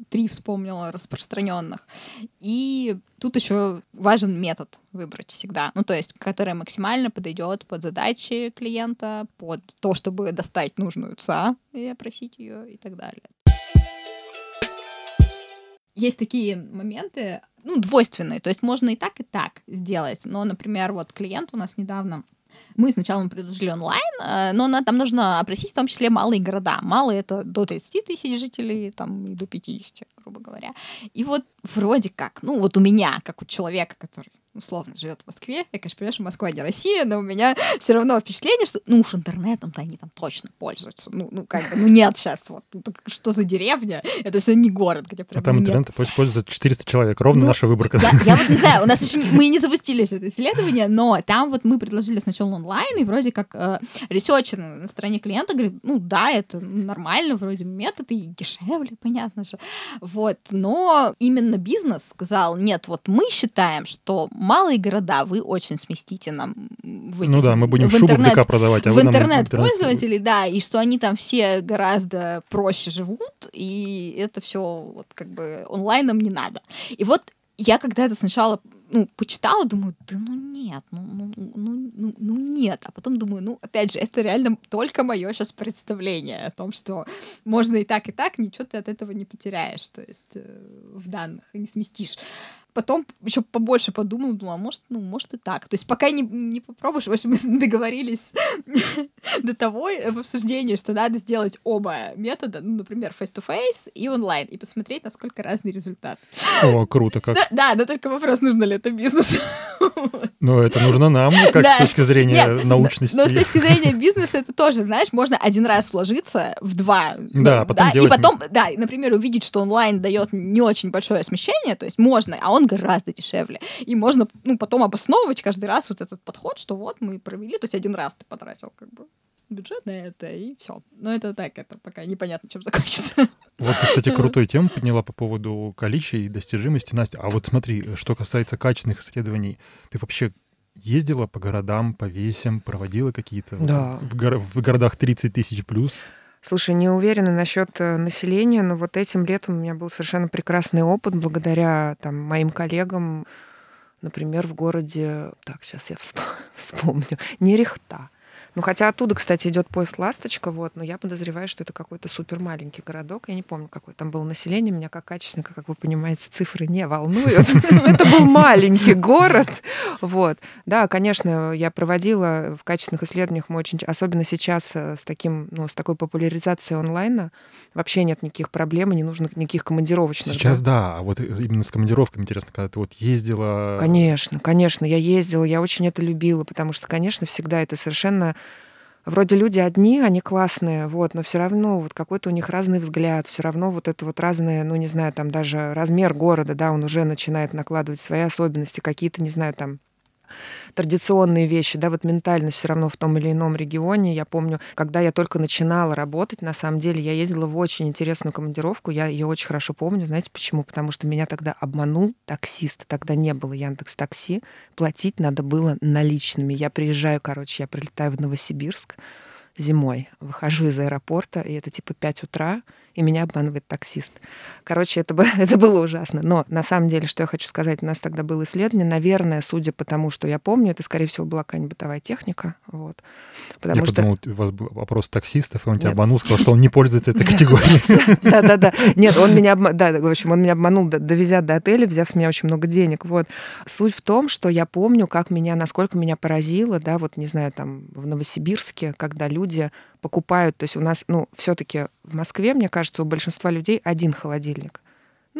три 0.10 0.28
вспомнила 0.28 0.91
распространенных. 0.91 1.88
И 2.39 2.98
тут 3.20 3.36
еще 3.36 3.82
важен 3.93 4.39
метод 4.39 4.80
выбрать 4.91 5.32
всегда. 5.32 5.72
Ну, 5.76 5.84
то 5.84 5.93
есть, 5.93 6.14
который 6.14 6.54
максимально 6.54 7.10
подойдет 7.10 7.66
под 7.66 7.82
задачи 7.82 8.52
клиента, 8.56 9.26
под 9.38 9.62
то, 9.80 9.93
чтобы 9.93 10.32
достать 10.32 10.78
нужную 10.78 11.16
ЦА 11.16 11.56
и 11.74 11.86
опросить 11.88 12.38
ее 12.38 12.72
и 12.72 12.78
так 12.78 12.95
далее. 12.95 13.24
Есть 15.95 16.20
такие 16.20 16.56
моменты, 16.56 17.41
ну, 17.64 17.80
двойственные, 17.80 18.39
то 18.39 18.50
есть 18.50 18.62
можно 18.62 18.89
и 18.89 18.95
так, 18.95 19.20
и 19.20 19.24
так 19.24 19.64
сделать. 19.66 20.26
Но, 20.26 20.43
например, 20.43 20.93
вот 20.93 21.12
клиент 21.12 21.50
у 21.54 21.58
нас 21.58 21.76
недавно 21.76 22.24
мы 22.76 22.91
сначала 22.91 23.22
ему 23.22 23.30
предложили 23.30 23.70
онлайн, 23.70 24.02
э, 24.24 24.52
но 24.54 24.68
на, 24.68 24.84
там 24.84 24.98
нужно 24.98 25.39
опросить 25.39 25.72
в 25.72 25.76
том 25.76 25.88
числе 25.88 26.10
малые 26.10 26.41
города. 26.41 26.80
Малые— 26.82 27.20
это 27.22 27.43
до 27.43 27.66
30 27.66 28.06
тысяч 28.06 28.39
жителей, 28.39 28.91
там, 28.91 29.26
и 29.26 29.36
до 29.36 29.45
50, 29.45 30.08
грубо 30.24 30.39
говоря. 30.39 30.74
И 31.14 31.24
вот 31.24 31.41
вроде 31.64 32.10
как, 32.10 32.43
ну 32.43 32.60
вот 32.60 32.78
у 32.78 32.80
меня, 32.80 33.20
как 33.24 33.41
у 33.41 33.45
человека, 33.45 33.95
который 33.98 34.32
условно 34.58 34.95
живет 34.95 35.22
в 35.24 35.28
Москве, 35.28 35.66
я, 35.72 35.80
конечно, 35.80 35.97
понимаю, 35.97 36.14
что 36.14 36.24
Москва 36.24 36.51
не 36.51 36.62
Россия, 36.62 37.05
но 37.05 37.20
у 37.20 37.22
меня 37.22 37.55
все 37.80 37.93
равно 37.93 38.20
впечатление, 38.20 38.66
что, 38.66 38.80
ну 38.86 38.99
уж 38.99 39.14
интернетом-то 39.14 39.82
они 39.82 39.97
там 39.97 40.10
точно 40.14 40.49
пользуются. 40.58 41.10
Ну, 41.14 41.30
ну 41.32 41.45
как 41.45 41.70
бы, 41.70 41.78
ну 41.78 41.88
нет 41.88 42.18
сейчас 42.18 42.49
вот, 42.49 42.64
что 43.05 43.32
за 43.32 43.43
деревня? 43.43 44.01
Это 44.24 44.39
все 44.39 44.55
не 44.55 44.70
город, 44.70 45.05
где 45.10 45.24
прям 45.24 45.41
А 45.41 45.43
там 45.43 45.60
нет. 45.60 45.70
интернет 45.70 45.93
пользуется 46.16 46.51
400 46.51 46.86
человек, 46.86 47.22
ровно 47.22 47.41
Ну, 47.41 47.47
наша 47.47 47.68
выборка. 47.68 47.97
Я, 47.97 48.12
я 48.26 48.36
вот 48.36 48.49
не 48.49 48.55
знаю, 48.55 48.84
у 48.84 48.88
нас 48.88 49.01
еще 49.14 49.20
мы 49.32 49.47
не 49.49 49.60
запустили 49.60 50.03
это 50.03 50.28
исследование, 50.28 50.88
но 50.88 51.20
там 51.26 51.49
вот 51.49 51.64
мы 51.64 51.80
предложили 51.80 52.20
сначала 52.20 52.55
онлайн, 52.55 52.97
и 52.97 53.03
вроде 53.03 53.32
как 53.32 53.53
э, 53.55 53.80
ресерчер 54.10 54.58
на 54.60 54.88
стороне 54.88 55.20
клиента 55.20 55.53
говорит, 55.53 55.80
ну 55.84 55.99
да, 55.99 56.32
это 56.32 56.60
нормально, 56.60 57.36
вроде 57.36 57.66
метод, 57.66 58.12
и 58.12 58.22
дешевле, 58.22 58.91
понятно 59.01 59.43
же. 59.43 59.58
Вот, 60.01 60.38
но 60.51 61.16
именно 61.20 61.58
бизнес 61.58 62.10
сказал, 62.10 62.58
нет, 62.58 62.88
вот 62.88 63.08
мы 63.08 63.30
считаем, 63.30 63.86
что 63.86 64.30
малые 64.48 64.78
города 64.80 65.26
вы 65.26 65.41
очень 65.41 65.78
сместите 65.78 66.32
нам 66.32 66.70
в 66.84 67.22
этих- 67.22 67.34
Ну 67.34 67.41
да, 67.41 67.56
мы 67.56 67.68
будем 67.68 67.88
в 67.88 67.91
шубу 67.91 68.08
в 68.08 68.12
интернет- 68.12 68.34
ДК 68.36 68.48
продавать, 68.48 68.88
а 68.88 68.91
в 68.91 69.00
интернет-пользователей, 69.02 70.20
да, 70.20 70.45
и 70.45 70.60
что 70.60 70.80
они 70.80 70.98
там 70.98 71.16
все 71.16 71.62
гораздо 71.62 72.41
проще 72.50 72.89
живут, 72.91 73.50
и 73.54 74.16
это 74.18 74.41
все 74.41 74.60
вот 74.95 75.08
как 75.14 75.28
бы 75.28 75.66
онлайном 75.70 76.20
не 76.20 76.30
надо. 76.30 76.62
И 76.98 77.04
вот 77.04 77.32
я 77.58 77.78
когда 77.78 78.06
это 78.06 78.16
сначала 78.16 78.60
ну, 78.91 79.08
почитала, 79.18 79.66
думаю, 79.66 79.93
да 80.08 80.18
ну 80.18 80.34
нет, 80.36 80.84
ну, 80.91 81.02
ну, 81.02 81.34
ну, 81.36 81.91
ну, 81.95 82.16
ну 82.18 82.36
нет. 82.38 82.82
А 82.86 82.91
потом 82.91 83.18
думаю, 83.18 83.43
ну, 83.43 83.60
опять 83.62 83.91
же, 83.91 84.00
это 84.00 84.22
реально 84.22 84.58
только 84.70 85.04
мое 85.04 85.34
сейчас 85.34 85.52
представление 85.52 86.45
о 86.45 86.52
том, 86.52 86.72
что 86.72 87.06
можно 87.45 87.76
и 87.78 87.84
так, 87.84 88.08
и 88.08 88.12
так, 88.12 88.38
ничего 88.38 88.66
ты 88.66 88.78
от 88.78 88.88
этого 88.88 89.12
не 89.12 89.26
потеряешь, 89.26 89.89
то 89.89 90.02
есть 90.02 90.36
э, 90.38 90.41
в 90.93 91.10
данных, 91.10 91.43
не 91.54 91.66
сместишь. 91.66 92.18
Потом 92.78 93.07
еще 93.23 93.41
побольше 93.41 93.91
подумала, 93.91 94.36
думала, 94.36 94.53
а 94.53 94.57
может, 94.59 94.84
ну, 94.89 94.99
может 94.99 95.34
и 95.34 95.38
так. 95.38 95.67
То 95.67 95.73
есть 95.73 95.88
пока 95.88 96.11
не, 96.11 96.21
не 96.21 96.61
попробуешь, 96.61 97.07
в 97.07 97.11
общем, 97.11 97.32
мы 97.49 97.59
договорились 97.59 98.34
до 99.41 99.55
того 99.55 99.89
э, 99.89 100.11
в 100.11 100.19
обсуждении, 100.19 100.75
что 100.75 100.93
надо 100.93 101.17
сделать 101.17 101.57
оба 101.63 101.95
метода, 102.15 102.59
ну, 102.61 102.75
например, 102.78 103.15
face-to-face 103.19 103.89
и 103.95 104.07
онлайн, 104.07 104.45
и 104.45 104.57
посмотреть, 104.57 105.03
насколько 105.03 105.41
разный 105.41 105.71
результат. 105.71 106.19
О, 106.63 106.86
круто 106.86 107.19
как. 107.19 107.36
Да, 107.36 107.47
да, 107.49 107.73
но 107.73 107.86
только 107.86 108.09
вопрос, 108.09 108.41
нужно 108.41 108.63
ли 108.65 108.75
это 108.75 108.91
бизнесу. 108.91 109.41
Но 110.39 110.61
это 110.61 110.80
нужно 110.80 111.09
нам, 111.09 111.34
как 111.51 111.63
Да. 111.63 111.75
с 111.75 111.78
точки 111.80 112.01
зрения 112.01 112.34
Нет, 112.34 112.63
научности. 112.63 113.15
Но 113.15 113.25
с 113.25 113.32
точки 113.32 113.57
зрения 113.57 113.91
бизнеса 113.91 114.38
это 114.38 114.53
тоже, 114.53 114.84
знаешь, 114.84 115.11
можно 115.11 115.36
один 115.36 115.65
раз 115.65 115.91
вложиться 115.91 116.55
в 116.61 116.75
два. 116.75 117.15
ну, 117.17 117.43
Да, 117.43 117.65
потом 117.65 117.89
и 117.89 117.93
делать 117.93 118.09
потом, 118.09 118.39
да, 118.51 118.69
и, 118.69 118.78
например, 118.78 119.13
увидеть, 119.13 119.43
что 119.43 119.61
онлайн 119.61 119.99
дает 119.99 120.34
не 120.34 120.61
очень 120.61 120.91
большое 120.91 121.23
смещение, 121.23 121.75
то 121.75 121.86
есть 121.86 121.97
можно, 121.97 122.38
а 122.41 122.51
он 122.51 122.66
гораздо 122.68 123.13
дешевле. 123.13 123.59
И 123.82 123.95
можно, 123.95 124.28
ну, 124.43 124.57
потом 124.57 124.84
обосновывать 124.84 125.41
каждый 125.41 125.65
раз 125.65 125.89
вот 125.89 126.01
этот 126.01 126.22
подход, 126.22 126.57
что 126.59 126.76
вот 126.76 126.97
мы 127.01 127.20
провели, 127.20 127.53
то 127.57 127.65
есть 127.65 127.76
один 127.76 127.95
раз 127.95 128.15
ты 128.15 128.26
потратил 128.26 128.72
как 128.76 128.89
бы 128.93 129.05
бюджет 129.49 129.86
на 129.86 129.91
это, 129.91 130.28
и 130.28 130.55
все. 130.59 130.82
Но 130.91 131.13
это 131.13 131.34
так, 131.34 131.57
это 131.57 131.78
пока 131.78 132.03
непонятно, 132.05 132.49
чем 132.49 132.61
закончится. 132.61 133.28
Вот 133.57 133.76
кстати, 133.76 134.11
крутую 134.15 134.45
тему 134.45 134.68
подняла 134.70 135.01
по 135.03 135.13
поводу 135.13 135.74
количества 135.78 136.18
и 136.18 136.28
достижимости, 136.28 136.93
Настя. 136.93 137.20
А 137.22 137.30
вот 137.30 137.45
смотри, 137.45 137.95
что 137.95 138.15
касается 138.15 138.57
качественных 138.57 139.01
исследований, 139.01 139.57
ты 139.89 139.99
вообще 139.99 140.34
ездила 140.76 141.28
по 141.28 141.39
городам, 141.39 141.93
по 141.93 142.05
весям, 142.05 142.59
проводила 142.61 143.11
какие-то 143.11 143.55
Да. 143.57 143.97
в, 144.01 144.15
горо- 144.15 144.38
в 144.38 144.57
городах 144.61 144.95
30 144.95 145.34
тысяч 145.34 145.65
плюс? 145.65 146.01
Слушай, 146.41 146.75
не 146.75 146.89
уверена 146.89 147.31
насчет 147.31 147.81
э, 147.81 147.97
населения, 147.97 148.61
но 148.61 148.75
вот 148.75 148.95
этим 148.95 149.25
летом 149.25 149.55
у 149.55 149.59
меня 149.59 149.73
был 149.73 149.89
совершенно 149.89 150.27
прекрасный 150.27 150.83
опыт 150.83 151.15
благодаря 151.15 151.95
там, 151.99 152.15
моим 152.15 152.49
коллегам, 152.51 153.25
например, 154.01 154.47
в 154.47 154.53
городе, 154.53 155.31
так, 155.43 155.63
сейчас 155.63 155.89
я 155.89 155.95
всп- 155.95 156.21
вспомню, 156.55 157.17
Нерехта. 157.39 158.09
Ну, 158.58 158.64
хотя 158.64 158.88
оттуда, 158.88 159.14
кстати, 159.14 159.49
идет 159.49 159.68
поезд 159.68 159.99
«Ласточка», 159.99 160.49
вот, 160.49 160.72
но 160.76 160.84
я 160.84 160.97
подозреваю, 160.97 161.47
что 161.47 161.64
это 161.64 161.74
какой-то 161.74 162.10
супер 162.10 162.39
маленький 162.39 162.82
городок. 162.84 163.26
Я 163.28 163.36
не 163.36 163.43
помню, 163.43 163.68
какое 163.68 163.93
там 163.93 164.10
было 164.10 164.24
население. 164.24 164.74
Меня 164.74 164.89
как 164.89 165.05
качественника, 165.05 165.53
как 165.53 165.68
вы 165.68 165.76
понимаете, 165.76 166.26
цифры 166.32 166.66
не 166.66 166.88
волнуют. 166.88 167.47
Это 167.86 168.03
был 168.05 168.26
маленький 168.26 168.95
город. 168.95 169.62
Вот. 170.01 170.39
Да, 170.66 170.88
конечно, 170.88 171.51
я 171.51 171.70
проводила 171.70 172.58
в 172.60 172.64
качественных 172.64 173.03
исследованиях, 173.03 173.45
мы 173.49 173.60
очень, 173.60 173.78
особенно 173.86 174.24
сейчас 174.24 174.72
э, 174.74 174.95
с 174.97 175.03
таким, 175.03 175.49
ну, 175.51 175.68
с 175.68 175.76
такой 175.76 175.93
популяризацией 175.93 176.80
онлайна, 176.80 177.32
вообще 177.76 178.03
нет 178.05 178.24
никаких 178.24 178.49
проблем, 178.49 178.89
не 178.93 179.03
нужно 179.03 179.30
никаких 179.36 179.66
командировочных. 179.66 180.34
Сейчас 180.34 180.62
да. 180.62 180.80
да, 180.80 180.97
а 180.97 181.01
вот 181.03 181.20
именно 181.20 181.62
с 181.62 181.70
командировками 181.70 182.24
интересно, 182.24 182.49
когда 182.55 182.70
ты 182.70 182.80
вот 182.80 182.93
ездила... 182.93 183.78
Конечно, 183.80 184.39
конечно, 184.39 184.84
я 184.84 184.97
ездила, 184.97 185.43
я 185.43 185.62
очень 185.62 185.86
это 185.86 186.01
любила, 186.01 186.43
потому 186.43 186.74
что, 186.74 186.88
конечно, 186.88 187.28
всегда 187.28 187.62
это 187.62 187.76
совершенно 187.76 188.36
Вроде 189.08 189.38
люди 189.38 189.58
одни, 189.60 190.01
они 190.01 190.20
классные, 190.20 190.88
вот, 190.88 191.14
но 191.14 191.22
все 191.22 191.38
равно 191.38 191.80
вот 191.80 191.93
какой-то 191.93 192.28
у 192.30 192.34
них 192.34 192.49
разный 192.49 192.80
взгляд, 192.80 193.26
все 193.26 193.41
равно 193.41 193.72
вот 193.72 193.88
это 193.88 194.03
вот 194.03 194.20
разное, 194.20 194.66
ну 194.66 194.76
не 194.76 194.88
знаю, 194.88 195.14
там 195.14 195.32
даже 195.32 195.74
размер 195.74 196.14
города, 196.14 196.55
да, 196.55 196.74
он 196.74 196.84
уже 196.84 197.05
начинает 197.05 197.53
накладывать 197.53 198.01
свои 198.01 198.20
особенности, 198.20 198.82
какие-то, 198.82 199.24
не 199.24 199.30
знаю, 199.30 199.53
там 199.53 199.80
традиционные 200.73 201.47
вещи, 201.47 201.78
да, 201.78 201.89
вот 201.89 202.03
ментальность 202.03 202.57
все 202.57 202.67
равно 202.67 202.89
в 202.89 202.97
том 202.97 203.17
или 203.17 203.32
ином 203.32 203.55
регионе. 203.55 204.13
Я 204.13 204.25
помню, 204.25 204.59
когда 204.75 204.99
я 204.99 205.11
только 205.11 205.39
начинала 205.39 205.95
работать, 205.95 206.41
на 206.41 206.53
самом 206.53 206.80
деле, 206.80 207.01
я 207.01 207.13
ездила 207.13 207.45
в 207.45 207.57
очень 207.57 207.88
интересную 207.88 208.34
командировку, 208.34 208.91
я 208.91 209.07
ее 209.07 209.25
очень 209.25 209.47
хорошо 209.47 209.73
помню. 209.73 210.05
Знаете 210.05 210.30
почему? 210.32 210.63
Потому 210.63 210.91
что 210.91 211.07
меня 211.07 211.25
тогда 211.25 211.55
обманул 211.59 212.13
таксист. 212.25 212.88
Тогда 212.88 213.15
не 213.15 213.34
было 213.34 213.53
Яндекс 213.53 213.95
Такси, 213.95 214.41
платить 214.75 215.19
надо 215.19 215.43
было 215.43 215.78
наличными. 215.82 216.53
Я 216.53 216.69
приезжаю, 216.69 217.19
короче, 217.21 217.63
я 217.63 217.67
прилетаю 217.67 218.11
в 218.11 218.19
Новосибирск 218.19 218.95
зимой, 219.57 220.09
выхожу 220.19 220.67
из 220.67 220.80
аэропорта, 220.80 221.41
и 221.41 221.53
это 221.53 221.69
типа 221.69 221.93
5 221.93 222.23
утра, 222.23 222.61
и 222.98 223.04
меня 223.04 223.24
обманывает 223.24 223.66
таксист. 223.68 224.20
Короче, 224.64 225.00
это, 225.02 225.16
это 225.38 225.58
было 225.58 225.82
ужасно. 225.84 226.22
Но 226.24 226.45
на 226.50 226.64
самом 226.64 226.89
деле, 226.89 227.08
что 227.08 227.24
я 227.24 227.28
хочу 227.28 227.48
сказать, 227.48 227.84
у 227.84 227.86
нас 227.86 228.00
тогда 228.00 228.24
было 228.24 228.43
исследование, 228.43 228.88
наверное, 228.88 229.41
судя 229.41 229.72
по 229.72 229.86
тому, 229.86 230.10
что 230.10 230.28
я 230.28 230.39
помню, 230.39 230.72
это, 230.72 230.82
скорее 230.82 231.06
всего, 231.06 231.26
была 231.26 231.43
какая-нибудь 231.43 231.70
бытовая 231.70 232.00
техника. 232.00 232.56
Вот. 232.72 233.01
Потому 233.61 233.82
Я 233.82 233.86
что... 233.86 233.95
подумал, 233.95 234.20
у 234.26 234.34
вас 234.34 234.51
был 234.51 234.70
вопрос 234.72 235.09
таксистов, 235.09 235.65
и 235.65 235.70
он 235.70 235.78
тебя 235.80 235.89
Нет. 235.89 235.93
обманул, 235.93 236.20
сказал, 236.20 236.38
что 236.38 236.51
он 236.51 236.59
не 236.59 236.70
пользуется 236.70 237.11
этой 237.11 237.26
категорией. 237.32 237.82
Да-да-да. 238.24 238.74
Нет, 238.95 239.18
он 239.18 239.34
меня, 239.36 239.53
обма- 239.53 239.74
да, 239.74 239.91
в 239.99 240.07
общем, 240.07 240.32
он 240.32 240.41
меня 240.41 240.53
обманул, 240.53 240.86
довезя 240.86 241.41
до 241.41 241.55
отеля, 241.55 241.88
взяв 241.88 242.09
с 242.09 242.15
меня 242.15 242.28
очень 242.28 242.47
много 242.47 242.68
денег. 242.68 243.05
Вот. 243.05 243.28
Суть 243.65 243.95
в 243.95 244.01
том, 244.01 244.28
что 244.30 244.49
я 244.49 244.65
помню, 244.65 245.07
как 245.07 245.30
меня, 245.30 245.55
насколько 245.55 245.97
меня 245.97 246.15
поразило, 246.15 246.80
да, 246.80 246.97
вот, 246.97 247.18
не 247.18 247.26
знаю, 247.26 247.51
там, 247.51 247.86
в 247.93 248.05
Новосибирске, 248.05 248.93
когда 248.97 249.28
люди 249.28 249.72
покупают, 250.01 250.57
то 250.57 250.63
есть 250.63 250.76
у 250.76 250.82
нас, 250.82 251.05
ну, 251.07 251.28
все 251.36 251.55
таки 251.55 251.88
в 252.03 252.15
Москве, 252.15 252.53
мне 252.53 252.70
кажется, 252.70 253.01
у 253.01 253.05
большинства 253.05 253.49
людей 253.49 253.82
один 253.84 254.13
холодильник. 254.13 254.82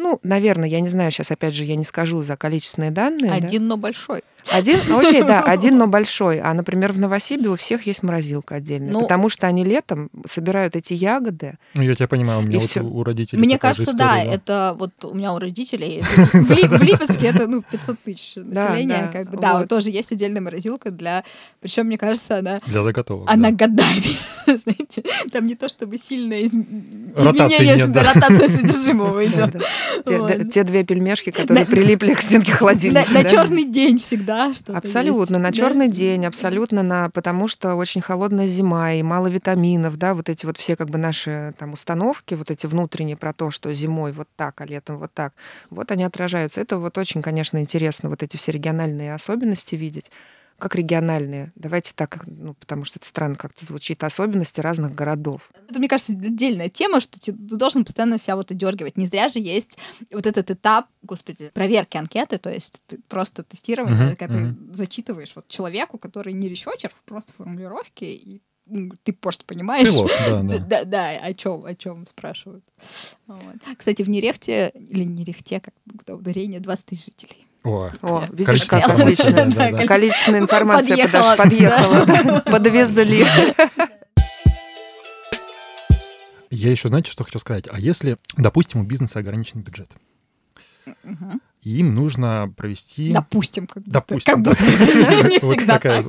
Ну, 0.00 0.20
наверное, 0.22 0.68
я 0.68 0.80
не 0.80 0.88
знаю, 0.88 1.10
сейчас, 1.10 1.30
опять 1.32 1.54
же, 1.54 1.64
я 1.64 1.74
не 1.74 1.82
скажу 1.84 2.22
за 2.22 2.36
количественные 2.36 2.92
данные. 2.92 3.30
да. 3.30 3.34
Один, 3.36 3.66
но 3.66 3.76
большой. 3.76 4.22
Один, 4.52 4.78
ну, 4.88 5.00
окей, 5.00 5.22
да, 5.24 5.42
один, 5.46 5.76
но 5.76 5.88
большой. 5.88 6.38
А, 6.40 6.54
например, 6.54 6.92
в 6.92 6.98
Новосибе 6.98 7.48
у 7.48 7.56
всех 7.56 7.86
есть 7.86 8.04
морозилка 8.04 8.54
отдельная, 8.54 8.92
Ну- 8.92 9.00
потому 9.00 9.28
что 9.28 9.48
они 9.48 9.64
летом 9.64 10.08
собирают 10.24 10.76
эти 10.76 10.94
ягоды, 10.94 11.58
Ну, 11.74 11.82
я 11.82 11.94
тебя 11.96 12.06
понимаю, 12.06 12.38
у 12.38 12.42
меня 12.42 12.60
вот 12.60 12.76
у 12.76 13.02
родителей 13.02 13.40
Мне 13.40 13.56
такая 13.56 13.74
же 13.74 13.84
кажется, 13.84 13.98
да, 13.98 14.18
история, 14.20 14.34
это 14.36 14.76
вот 14.78 15.04
у 15.04 15.14
меня 15.14 15.32
у 15.34 15.38
родителей 15.40 16.02
в, 16.32 16.50
Ли- 16.50 16.68
в 16.68 16.80
Липецке 16.82 17.26
это 17.26 17.48
ну 17.48 17.62
500 17.68 17.98
тысяч 17.98 18.36
населения, 18.36 19.10
да, 19.12 19.18
как 19.18 19.30
бы 19.30 19.36
да, 19.38 19.58
вот. 19.58 19.68
тоже 19.68 19.90
есть 19.90 20.12
отдельная 20.12 20.40
морозилка 20.40 20.92
для, 20.92 21.24
причем 21.60 21.86
мне 21.86 21.98
кажется, 21.98 22.38
она 22.38 22.60
Для 22.66 22.82
заготовок. 22.84 23.28
она 23.28 23.50
да. 23.50 23.66
годами, 23.66 24.16
знаете, 24.46 25.02
там 25.32 25.46
не 25.48 25.56
то 25.56 25.68
чтобы 25.68 25.98
сильное 25.98 26.40
из- 26.40 26.54
изменение, 26.54 27.76
нет, 27.76 27.92
да. 27.92 28.12
ротация 28.14 28.48
содержимого 28.48 29.24
идет. 29.26 29.56
Да. 29.96 30.02
Те, 30.12 30.18
Вот. 30.18 30.36
да, 30.38 30.44
те 30.44 30.64
две 30.64 30.84
пельмешки, 30.84 31.30
которые 31.30 31.64
На- 31.64 31.70
прилипли 31.70 32.14
к 32.14 32.20
стенке 32.20 32.52
На, 32.52 32.56
холодильника. 32.58 33.10
на 33.12 33.22
да? 33.22 33.28
черный 33.28 33.64
день 33.64 33.98
всегда 33.98 34.52
что-то 34.52 34.78
Абсолютно, 34.78 35.20
есть. 35.20 35.30
на 35.30 35.38
Да. 35.50 35.52
черный 35.52 35.88
день, 35.88 36.24
абсолютно 36.26 36.82
на, 36.82 37.10
потому 37.10 37.48
что 37.48 37.74
очень 37.74 38.00
холодная 38.00 38.46
зима 38.46 38.92
и 38.94 39.02
мало 39.02 39.28
витаминов, 39.28 39.96
да, 39.96 40.14
вот 40.14 40.28
эти 40.28 40.46
вот 40.46 40.56
все 40.56 40.76
как 40.76 40.90
бы 40.90 40.98
наши 40.98 41.54
там 41.58 41.72
установки, 41.72 42.34
вот 42.34 42.50
эти 42.50 42.66
внутренние 42.66 43.16
про 43.16 43.32
то, 43.32 43.50
что 43.50 43.72
зимой 43.72 44.12
вот 44.12 44.28
так, 44.36 44.60
а 44.60 44.66
летом 44.66 44.98
вот 44.98 45.12
так, 45.14 45.32
вот 45.70 45.90
они 45.90 46.04
отражаются. 46.04 46.60
Это 46.60 46.78
вот 46.78 46.96
очень, 46.98 47.22
конечно, 47.22 47.58
интересно, 47.58 48.08
вот 48.08 48.22
эти 48.22 48.36
все 48.36 48.52
региональные 48.52 49.14
особенности 49.14 49.74
видеть. 49.74 50.10
Как 50.58 50.74
региональные? 50.74 51.52
Давайте 51.54 51.92
так, 51.94 52.24
ну, 52.26 52.54
потому 52.54 52.84
что 52.84 52.98
это 52.98 53.06
странно 53.06 53.36
как-то 53.36 53.64
звучит, 53.64 54.02
особенности 54.02 54.60
разных 54.60 54.92
городов. 54.92 55.50
Это, 55.68 55.78
мне 55.78 55.88
кажется, 55.88 56.12
отдельная 56.12 56.68
тема, 56.68 57.00
что 57.00 57.20
ты, 57.20 57.32
должен 57.32 57.84
постоянно 57.84 58.18
себя 58.18 58.34
вот 58.34 58.50
одергивать. 58.50 58.96
Не 58.96 59.06
зря 59.06 59.28
же 59.28 59.38
есть 59.38 59.78
вот 60.10 60.26
этот 60.26 60.50
этап, 60.50 60.86
господи, 61.02 61.50
проверки 61.54 61.96
анкеты, 61.96 62.38
то 62.38 62.50
есть 62.50 62.82
ты 62.88 62.98
просто 63.08 63.44
тестирование, 63.44 64.08
Мгм, 64.08 64.16
когда 64.16 64.38
мгм. 64.38 64.56
ты 64.70 64.74
зачитываешь 64.74 65.32
вот 65.36 65.46
человеку, 65.46 65.96
который 65.96 66.32
не 66.32 66.48
ресерчер, 66.48 66.90
просто 67.04 67.32
формулировки, 67.34 68.04
и 68.04 68.42
ну, 68.66 68.90
ты 69.02 69.12
просто 69.12 69.44
понимаешь, 69.44 69.88
Пилот, 69.88 70.10
да, 70.26 70.42
да, 70.42 70.58
да. 70.58 70.84
да, 70.84 71.10
о 71.22 71.34
чем, 71.34 71.64
о 71.64 71.74
чем 71.74 72.04
спрашивают. 72.06 72.64
Вот. 73.26 73.56
Кстати, 73.76 74.02
в 74.02 74.10
Нерехте, 74.10 74.72
или 74.74 75.04
Нерехте, 75.04 75.60
как 75.60 75.74
ударение, 76.08 76.60
20 76.60 76.86
тысяч 76.86 77.06
жителей. 77.06 77.47
О, 77.68 77.90
О, 78.00 78.24
видишь, 78.32 78.64
как 78.64 78.88
отлично. 78.88 79.46
да, 79.46 79.70
да. 79.72 79.86
Количественная 79.86 80.40
информация 80.40 80.96
Подъехала. 80.96 81.36
подъехала, 81.36 82.42
подвезли. 82.46 83.26
Я 86.50 86.70
еще, 86.70 86.88
знаете, 86.88 87.10
что 87.10 87.24
хочу 87.24 87.38
сказать? 87.38 87.66
А 87.70 87.78
если, 87.78 88.16
допустим, 88.38 88.80
у 88.80 88.84
бизнеса 88.84 89.18
ограниченный 89.18 89.62
бюджет, 89.62 89.90
им 91.62 91.94
нужно 91.94 92.50
провести... 92.56 93.10
Допустим, 93.10 93.66
как 93.66 93.82
будто. 93.82 93.92
Допустим, 93.92 94.34
Как 94.34 94.42
да. 94.42 94.50
будто 94.50 95.28
не 95.28 95.38
всегда 95.38 95.78
так. 95.78 96.06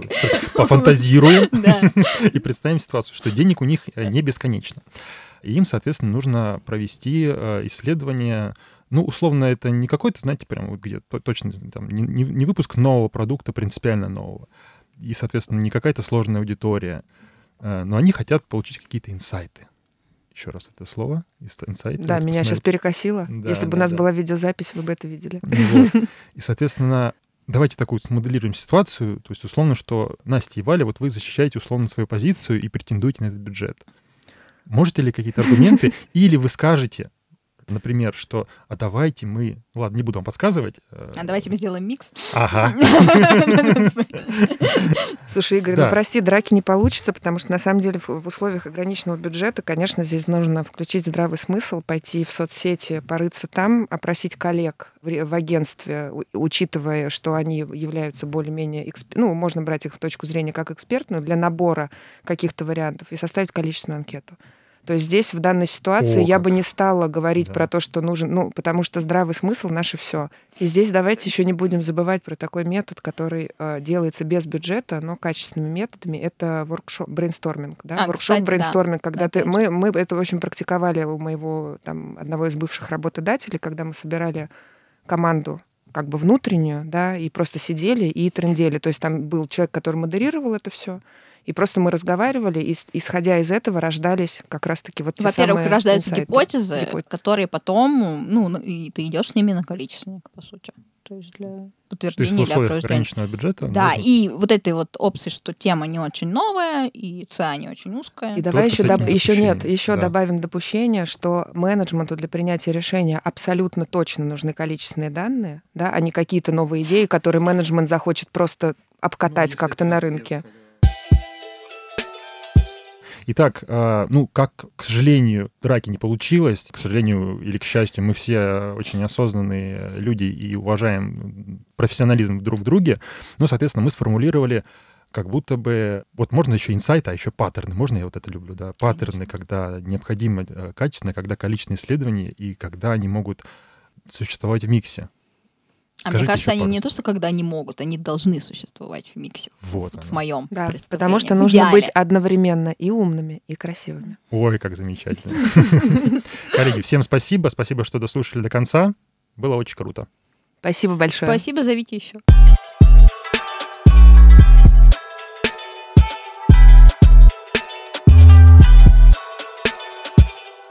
Пофантазируем 0.55 1.49
и 2.33 2.39
представим 2.39 2.79
ситуацию, 2.79 3.15
что 3.15 3.31
денег 3.31 3.59
у 3.59 3.65
них 3.65 3.81
э, 3.95 4.05
не 4.05 4.21
бесконечно. 4.21 4.81
И 5.43 5.53
им, 5.53 5.65
соответственно, 5.65 6.11
нужно 6.11 6.61
провести 6.65 7.25
э, 7.29 7.63
исследование. 7.65 8.53
Ну, 8.89 9.03
условно, 9.03 9.45
это 9.45 9.69
не 9.69 9.87
какой-то, 9.87 10.19
знаете, 10.21 10.45
прям 10.45 10.67
вот 10.69 10.79
где 10.79 10.99
то- 11.01 11.19
точно 11.19 11.51
там, 11.71 11.89
не, 11.89 12.03
не- 12.03 12.45
выпуск 12.45 12.75
нового 12.77 13.07
продукта, 13.07 13.53
принципиально 13.53 14.09
нового. 14.09 14.47
И, 14.99 15.13
соответственно, 15.13 15.59
не 15.59 15.69
какая-то 15.69 16.01
сложная 16.01 16.39
аудитория. 16.41 17.03
Э, 17.59 17.83
Но 17.83 17.97
они 17.97 18.11
хотят 18.11 18.45
получить 18.45 18.79
какие-то 18.79 19.11
инсайты. 19.11 19.67
Еще 20.33 20.51
раз 20.51 20.69
это 20.73 20.89
слово. 20.89 21.23
Инсайты. 21.67 22.03
Да, 22.03 22.15
Вот 22.15 22.23
меня 22.23 22.43
сейчас 22.43 22.61
перекосило. 22.61 23.27
Да, 23.29 23.49
Если 23.49 23.65
бы 23.65 23.71
да, 23.73 23.77
у 23.77 23.79
нас 23.81 23.91
да. 23.91 23.97
была 23.97 24.11
видеозапись, 24.11 24.73
вы 24.73 24.83
бы 24.83 24.91
это 24.93 25.07
видели. 25.07 25.39
Вот. 25.43 26.03
И, 26.33 26.39
соответственно, 26.41 27.13
давайте 27.47 27.75
такую 27.75 27.99
смоделируем 27.99 28.53
ситуацию. 28.53 29.17
То 29.17 29.31
есть, 29.31 29.43
условно, 29.43 29.75
что 29.75 30.15
Настя 30.23 30.59
и 30.59 30.63
Валя, 30.63 30.85
вот 30.85 30.99
вы 30.99 31.09
защищаете 31.09 31.59
условно 31.59 31.87
свою 31.87 32.07
позицию 32.07 32.61
и 32.61 32.67
претендуете 32.69 33.23
на 33.23 33.27
этот 33.27 33.39
бюджет. 33.39 33.85
Можете 34.65 35.01
ли 35.01 35.11
какие-то 35.11 35.41
аргументы? 35.41 35.93
Или 36.13 36.35
вы 36.37 36.47
скажете, 36.47 37.09
например, 37.69 38.13
что 38.13 38.47
«а 38.67 38.75
давайте 38.75 39.25
мы...» 39.25 39.57
Ладно, 39.75 39.97
не 39.97 40.03
буду 40.03 40.19
вам 40.19 40.25
подсказывать. 40.25 40.75
э, 40.91 41.11
А 41.17 41.23
давайте 41.23 41.49
мы 41.49 41.55
сделаем 41.55 41.87
микс. 41.87 42.11
Ага. 42.33 42.73
Слушай, 45.27 45.59
Игорь, 45.59 45.75
ну 45.75 45.89
прости, 45.89 46.21
драки 46.21 46.53
не 46.53 46.61
получится, 46.61 47.13
потому 47.13 47.39
что 47.39 47.51
на 47.51 47.59
самом 47.59 47.81
деле 47.81 47.99
в 48.05 48.25
условиях 48.27 48.65
ограниченного 48.65 49.17
бюджета, 49.17 49.61
конечно, 49.61 50.03
здесь 50.03 50.27
нужно 50.27 50.63
включить 50.63 51.05
здравый 51.05 51.37
смысл, 51.37 51.81
пойти 51.85 52.23
в 52.23 52.31
соцсети, 52.31 52.99
порыться 53.07 53.47
там, 53.47 53.87
опросить 53.89 54.35
коллег 54.35 54.91
в 55.01 55.33
агентстве, 55.35 56.11
учитывая, 56.33 57.09
что 57.09 57.35
они 57.35 57.59
являются 57.59 58.25
более-менее, 58.25 58.87
эксп- 58.89 59.13
ну, 59.15 59.33
можно 59.33 59.61
брать 59.61 59.85
их 59.85 59.93
в 59.95 59.97
точку 59.99 60.25
зрения 60.25 60.51
как 60.53 60.71
экспертную 60.71 61.21
для 61.21 61.35
набора 61.35 61.89
каких-то 62.25 62.65
вариантов 62.65 63.11
и 63.11 63.15
составить 63.15 63.51
количественную 63.51 63.99
анкету. 63.99 64.35
То 64.89 64.93
есть 64.93 65.05
здесь 65.05 65.35
в 65.35 65.39
данной 65.39 65.67
ситуации 65.67 66.17
О, 66.17 66.25
я 66.25 66.37
как. 66.37 66.45
бы 66.45 66.49
не 66.49 66.63
стала 66.63 67.07
говорить 67.07 67.45
Да. 67.49 67.53
про 67.53 67.67
то, 67.67 67.79
что 67.79 68.01
нужен, 68.01 68.33
ну, 68.33 68.49
потому 68.49 68.81
что 68.81 68.99
здравый 69.01 69.35
смысл 69.35 69.69
наше 69.69 69.97
все. 69.97 70.29
И 70.57 70.65
здесь 70.65 70.89
давайте 70.89 71.29
еще 71.29 71.45
не 71.45 71.53
будем 71.53 71.83
забывать 71.83 72.23
про 72.23 72.35
такой 72.35 72.65
метод, 72.65 72.99
который 72.99 73.51
э, 73.59 73.81
делается 73.81 74.23
без 74.23 74.47
бюджета, 74.47 74.99
но 74.99 75.15
качественными 75.15 75.69
методами. 75.81 76.17
Это 76.17 76.65
воркшоп, 76.67 77.07
брейнсторминг, 77.07 77.81
да, 77.83 77.97
А, 77.97 78.07
воркшоп 78.07 78.19
кстати, 78.19 78.39
да. 78.39 78.45
брейнсторминг, 78.47 78.99
когда 79.03 79.29
ты, 79.29 79.41
Опять 79.41 79.53
мы, 79.53 79.69
мы 79.69 79.89
это 79.89 80.15
очень 80.15 80.39
практиковали 80.39 81.03
у 81.03 81.19
моего 81.19 81.77
там 81.83 82.17
одного 82.19 82.47
из 82.47 82.55
бывших 82.55 82.89
работодателей, 82.89 83.59
когда 83.59 83.83
мы 83.83 83.93
собирали 83.93 84.49
команду 85.05 85.61
как 85.91 86.07
бы 86.07 86.17
внутреннюю, 86.17 86.83
да, 86.85 87.15
и 87.15 87.29
просто 87.29 87.59
сидели 87.59 88.05
и 88.05 88.31
трендели. 88.31 88.79
То 88.79 88.87
есть 88.87 88.99
там 89.03 89.21
был 89.21 89.45
человек, 89.45 89.69
который 89.69 89.97
модерировал 89.97 90.55
это 90.55 90.71
все, 90.71 90.99
и 91.45 91.53
просто 91.53 91.79
мы 91.79 91.91
разговаривали, 91.91 92.59
и 92.59 92.75
исходя 92.93 93.37
из 93.39 93.51
этого 93.51 93.79
рождались 93.81 94.43
как 94.47 94.65
раз-таки 94.65 95.03
вот 95.03 95.15
те 95.15 95.23
Во-первых, 95.23 95.57
самые 95.61 95.69
рождаются 95.69 96.09
инсайты. 96.11 96.25
гипотезы, 96.31 96.75
Гипо- 96.91 97.03
которые 97.07 97.47
потом, 97.47 98.25
ну, 98.29 98.49
ну, 98.49 98.57
и 98.59 98.91
ты 98.91 99.05
идешь 99.07 99.29
с 99.29 99.35
ними 99.35 99.53
на 99.53 99.63
количественник, 99.63 100.29
по 100.31 100.41
сути. 100.41 100.71
То 101.03 101.15
есть 101.15 101.31
для 101.39 101.47
То 101.47 101.53
есть 101.55 101.71
в 101.73 101.89
подтверждения 101.89 102.33
или 102.35 102.41
условиях 102.43 102.65
опроверждения. 102.65 102.85
ограниченного 102.85 103.27
бюджета... 103.27 103.67
Да, 103.67 103.95
нужно- 103.95 104.01
и 104.07 104.29
вот 104.29 104.51
этой 104.51 104.73
вот 104.73 104.95
опции, 104.99 105.31
что 105.31 105.53
тема 105.53 105.87
не 105.87 105.97
очень 105.97 106.27
новая, 106.27 106.87
и 106.87 107.25
ЦА 107.25 107.55
не 107.57 107.67
очень 107.67 107.95
узкая. 107.95 108.35
И 108.35 108.41
давай 108.43 108.69
Только 108.69 108.83
еще, 108.83 108.93
доб- 108.93 109.11
еще 109.11 109.37
нет, 109.41 109.63
еще 109.65 109.95
да. 109.95 110.01
добавим 110.01 110.37
допущение, 110.39 111.07
что 111.07 111.47
менеджменту 111.55 112.15
для 112.15 112.27
принятия 112.27 112.71
решения 112.71 113.19
абсолютно 113.23 113.85
точно 113.85 114.23
нужны 114.25 114.53
количественные 114.53 115.09
данные, 115.09 115.63
да, 115.73 115.89
а 115.89 115.99
не 115.99 116.11
какие-то 116.11 116.51
новые 116.51 116.83
идеи, 116.83 117.07
которые 117.07 117.41
менеджмент 117.41 117.89
захочет 117.89 118.29
просто 118.29 118.75
обкатать 119.01 119.55
как-то 119.55 119.85
на 119.85 119.99
рынке. 119.99 120.43
Итак, 123.31 123.63
э, 123.67 124.07
ну, 124.09 124.25
как, 124.25 124.65
к 124.75 124.81
сожалению, 124.81 125.51
драки 125.61 125.87
не 125.87 125.99
получилось, 125.99 126.69
к 126.71 126.77
сожалению 126.77 127.39
или 127.41 127.59
к 127.59 127.63
счастью, 127.63 128.03
мы 128.03 128.13
все 128.13 128.73
очень 128.75 129.03
осознанные 129.03 129.91
люди 129.99 130.23
и 130.23 130.55
уважаем 130.55 131.63
профессионализм 131.75 132.39
друг 132.39 132.59
в 132.59 132.63
друге, 132.63 132.99
ну, 133.37 133.45
соответственно, 133.45 133.85
мы 133.85 133.91
сформулировали 133.91 134.63
как 135.11 135.29
будто 135.29 135.57
бы... 135.57 136.05
Вот 136.13 136.31
можно 136.31 136.55
еще 136.55 136.73
инсайты, 136.73 137.11
а 137.11 137.13
еще 137.13 137.29
паттерны. 137.29 137.75
Можно 137.75 137.99
я 137.99 138.05
вот 138.05 138.17
это 138.17 138.31
люблю, 138.31 138.55
да? 138.55 138.73
Паттерны, 138.73 139.27
когда 139.27 139.79
необходимо 139.79 140.43
э, 140.49 140.73
качественно, 140.75 141.13
когда 141.13 141.35
количественные 141.35 141.77
исследования 141.77 142.31
и 142.31 142.55
когда 142.55 142.93
они 142.93 143.07
могут 143.07 143.43
существовать 144.09 144.63
в 144.63 144.69
миксе. 144.69 145.07
А 146.03 146.09
Скажите 146.11 146.17
мне 146.23 146.27
кажется, 146.27 146.51
они 146.51 146.59
пару. 146.61 146.71
не 146.71 146.79
то, 146.79 146.89
что 146.89 147.01
когда 147.01 147.27
они 147.27 147.43
могут, 147.43 147.81
они 147.81 147.97
должны 147.97 148.39
существовать 148.39 149.05
в 149.13 149.15
миксе. 149.17 149.51
Вот 149.61 149.91
в, 149.91 149.95
оно. 149.95 150.01
в 150.01 150.11
моем 150.11 150.47
Да, 150.49 150.67
представлении. 150.67 150.89
потому 150.91 151.19
что 151.19 151.35
нужно 151.35 151.57
идеале. 151.57 151.71
быть 151.73 151.89
одновременно 151.89 152.69
и 152.69 152.89
умными, 152.89 153.41
и 153.47 153.55
красивыми. 153.55 154.17
Ой, 154.31 154.59
как 154.59 154.77
замечательно. 154.77 155.33
Коллеги, 156.53 156.81
всем 156.81 157.03
спасибо. 157.03 157.49
Спасибо, 157.49 157.83
что 157.83 157.99
дослушали 157.99 158.41
до 158.41 158.49
конца. 158.49 158.93
Было 159.35 159.55
очень 159.55 159.75
круто. 159.75 160.07
Спасибо 160.61 160.95
большое. 160.95 161.29
Спасибо, 161.31 161.63
зовите 161.63 161.95
еще. 161.97 162.19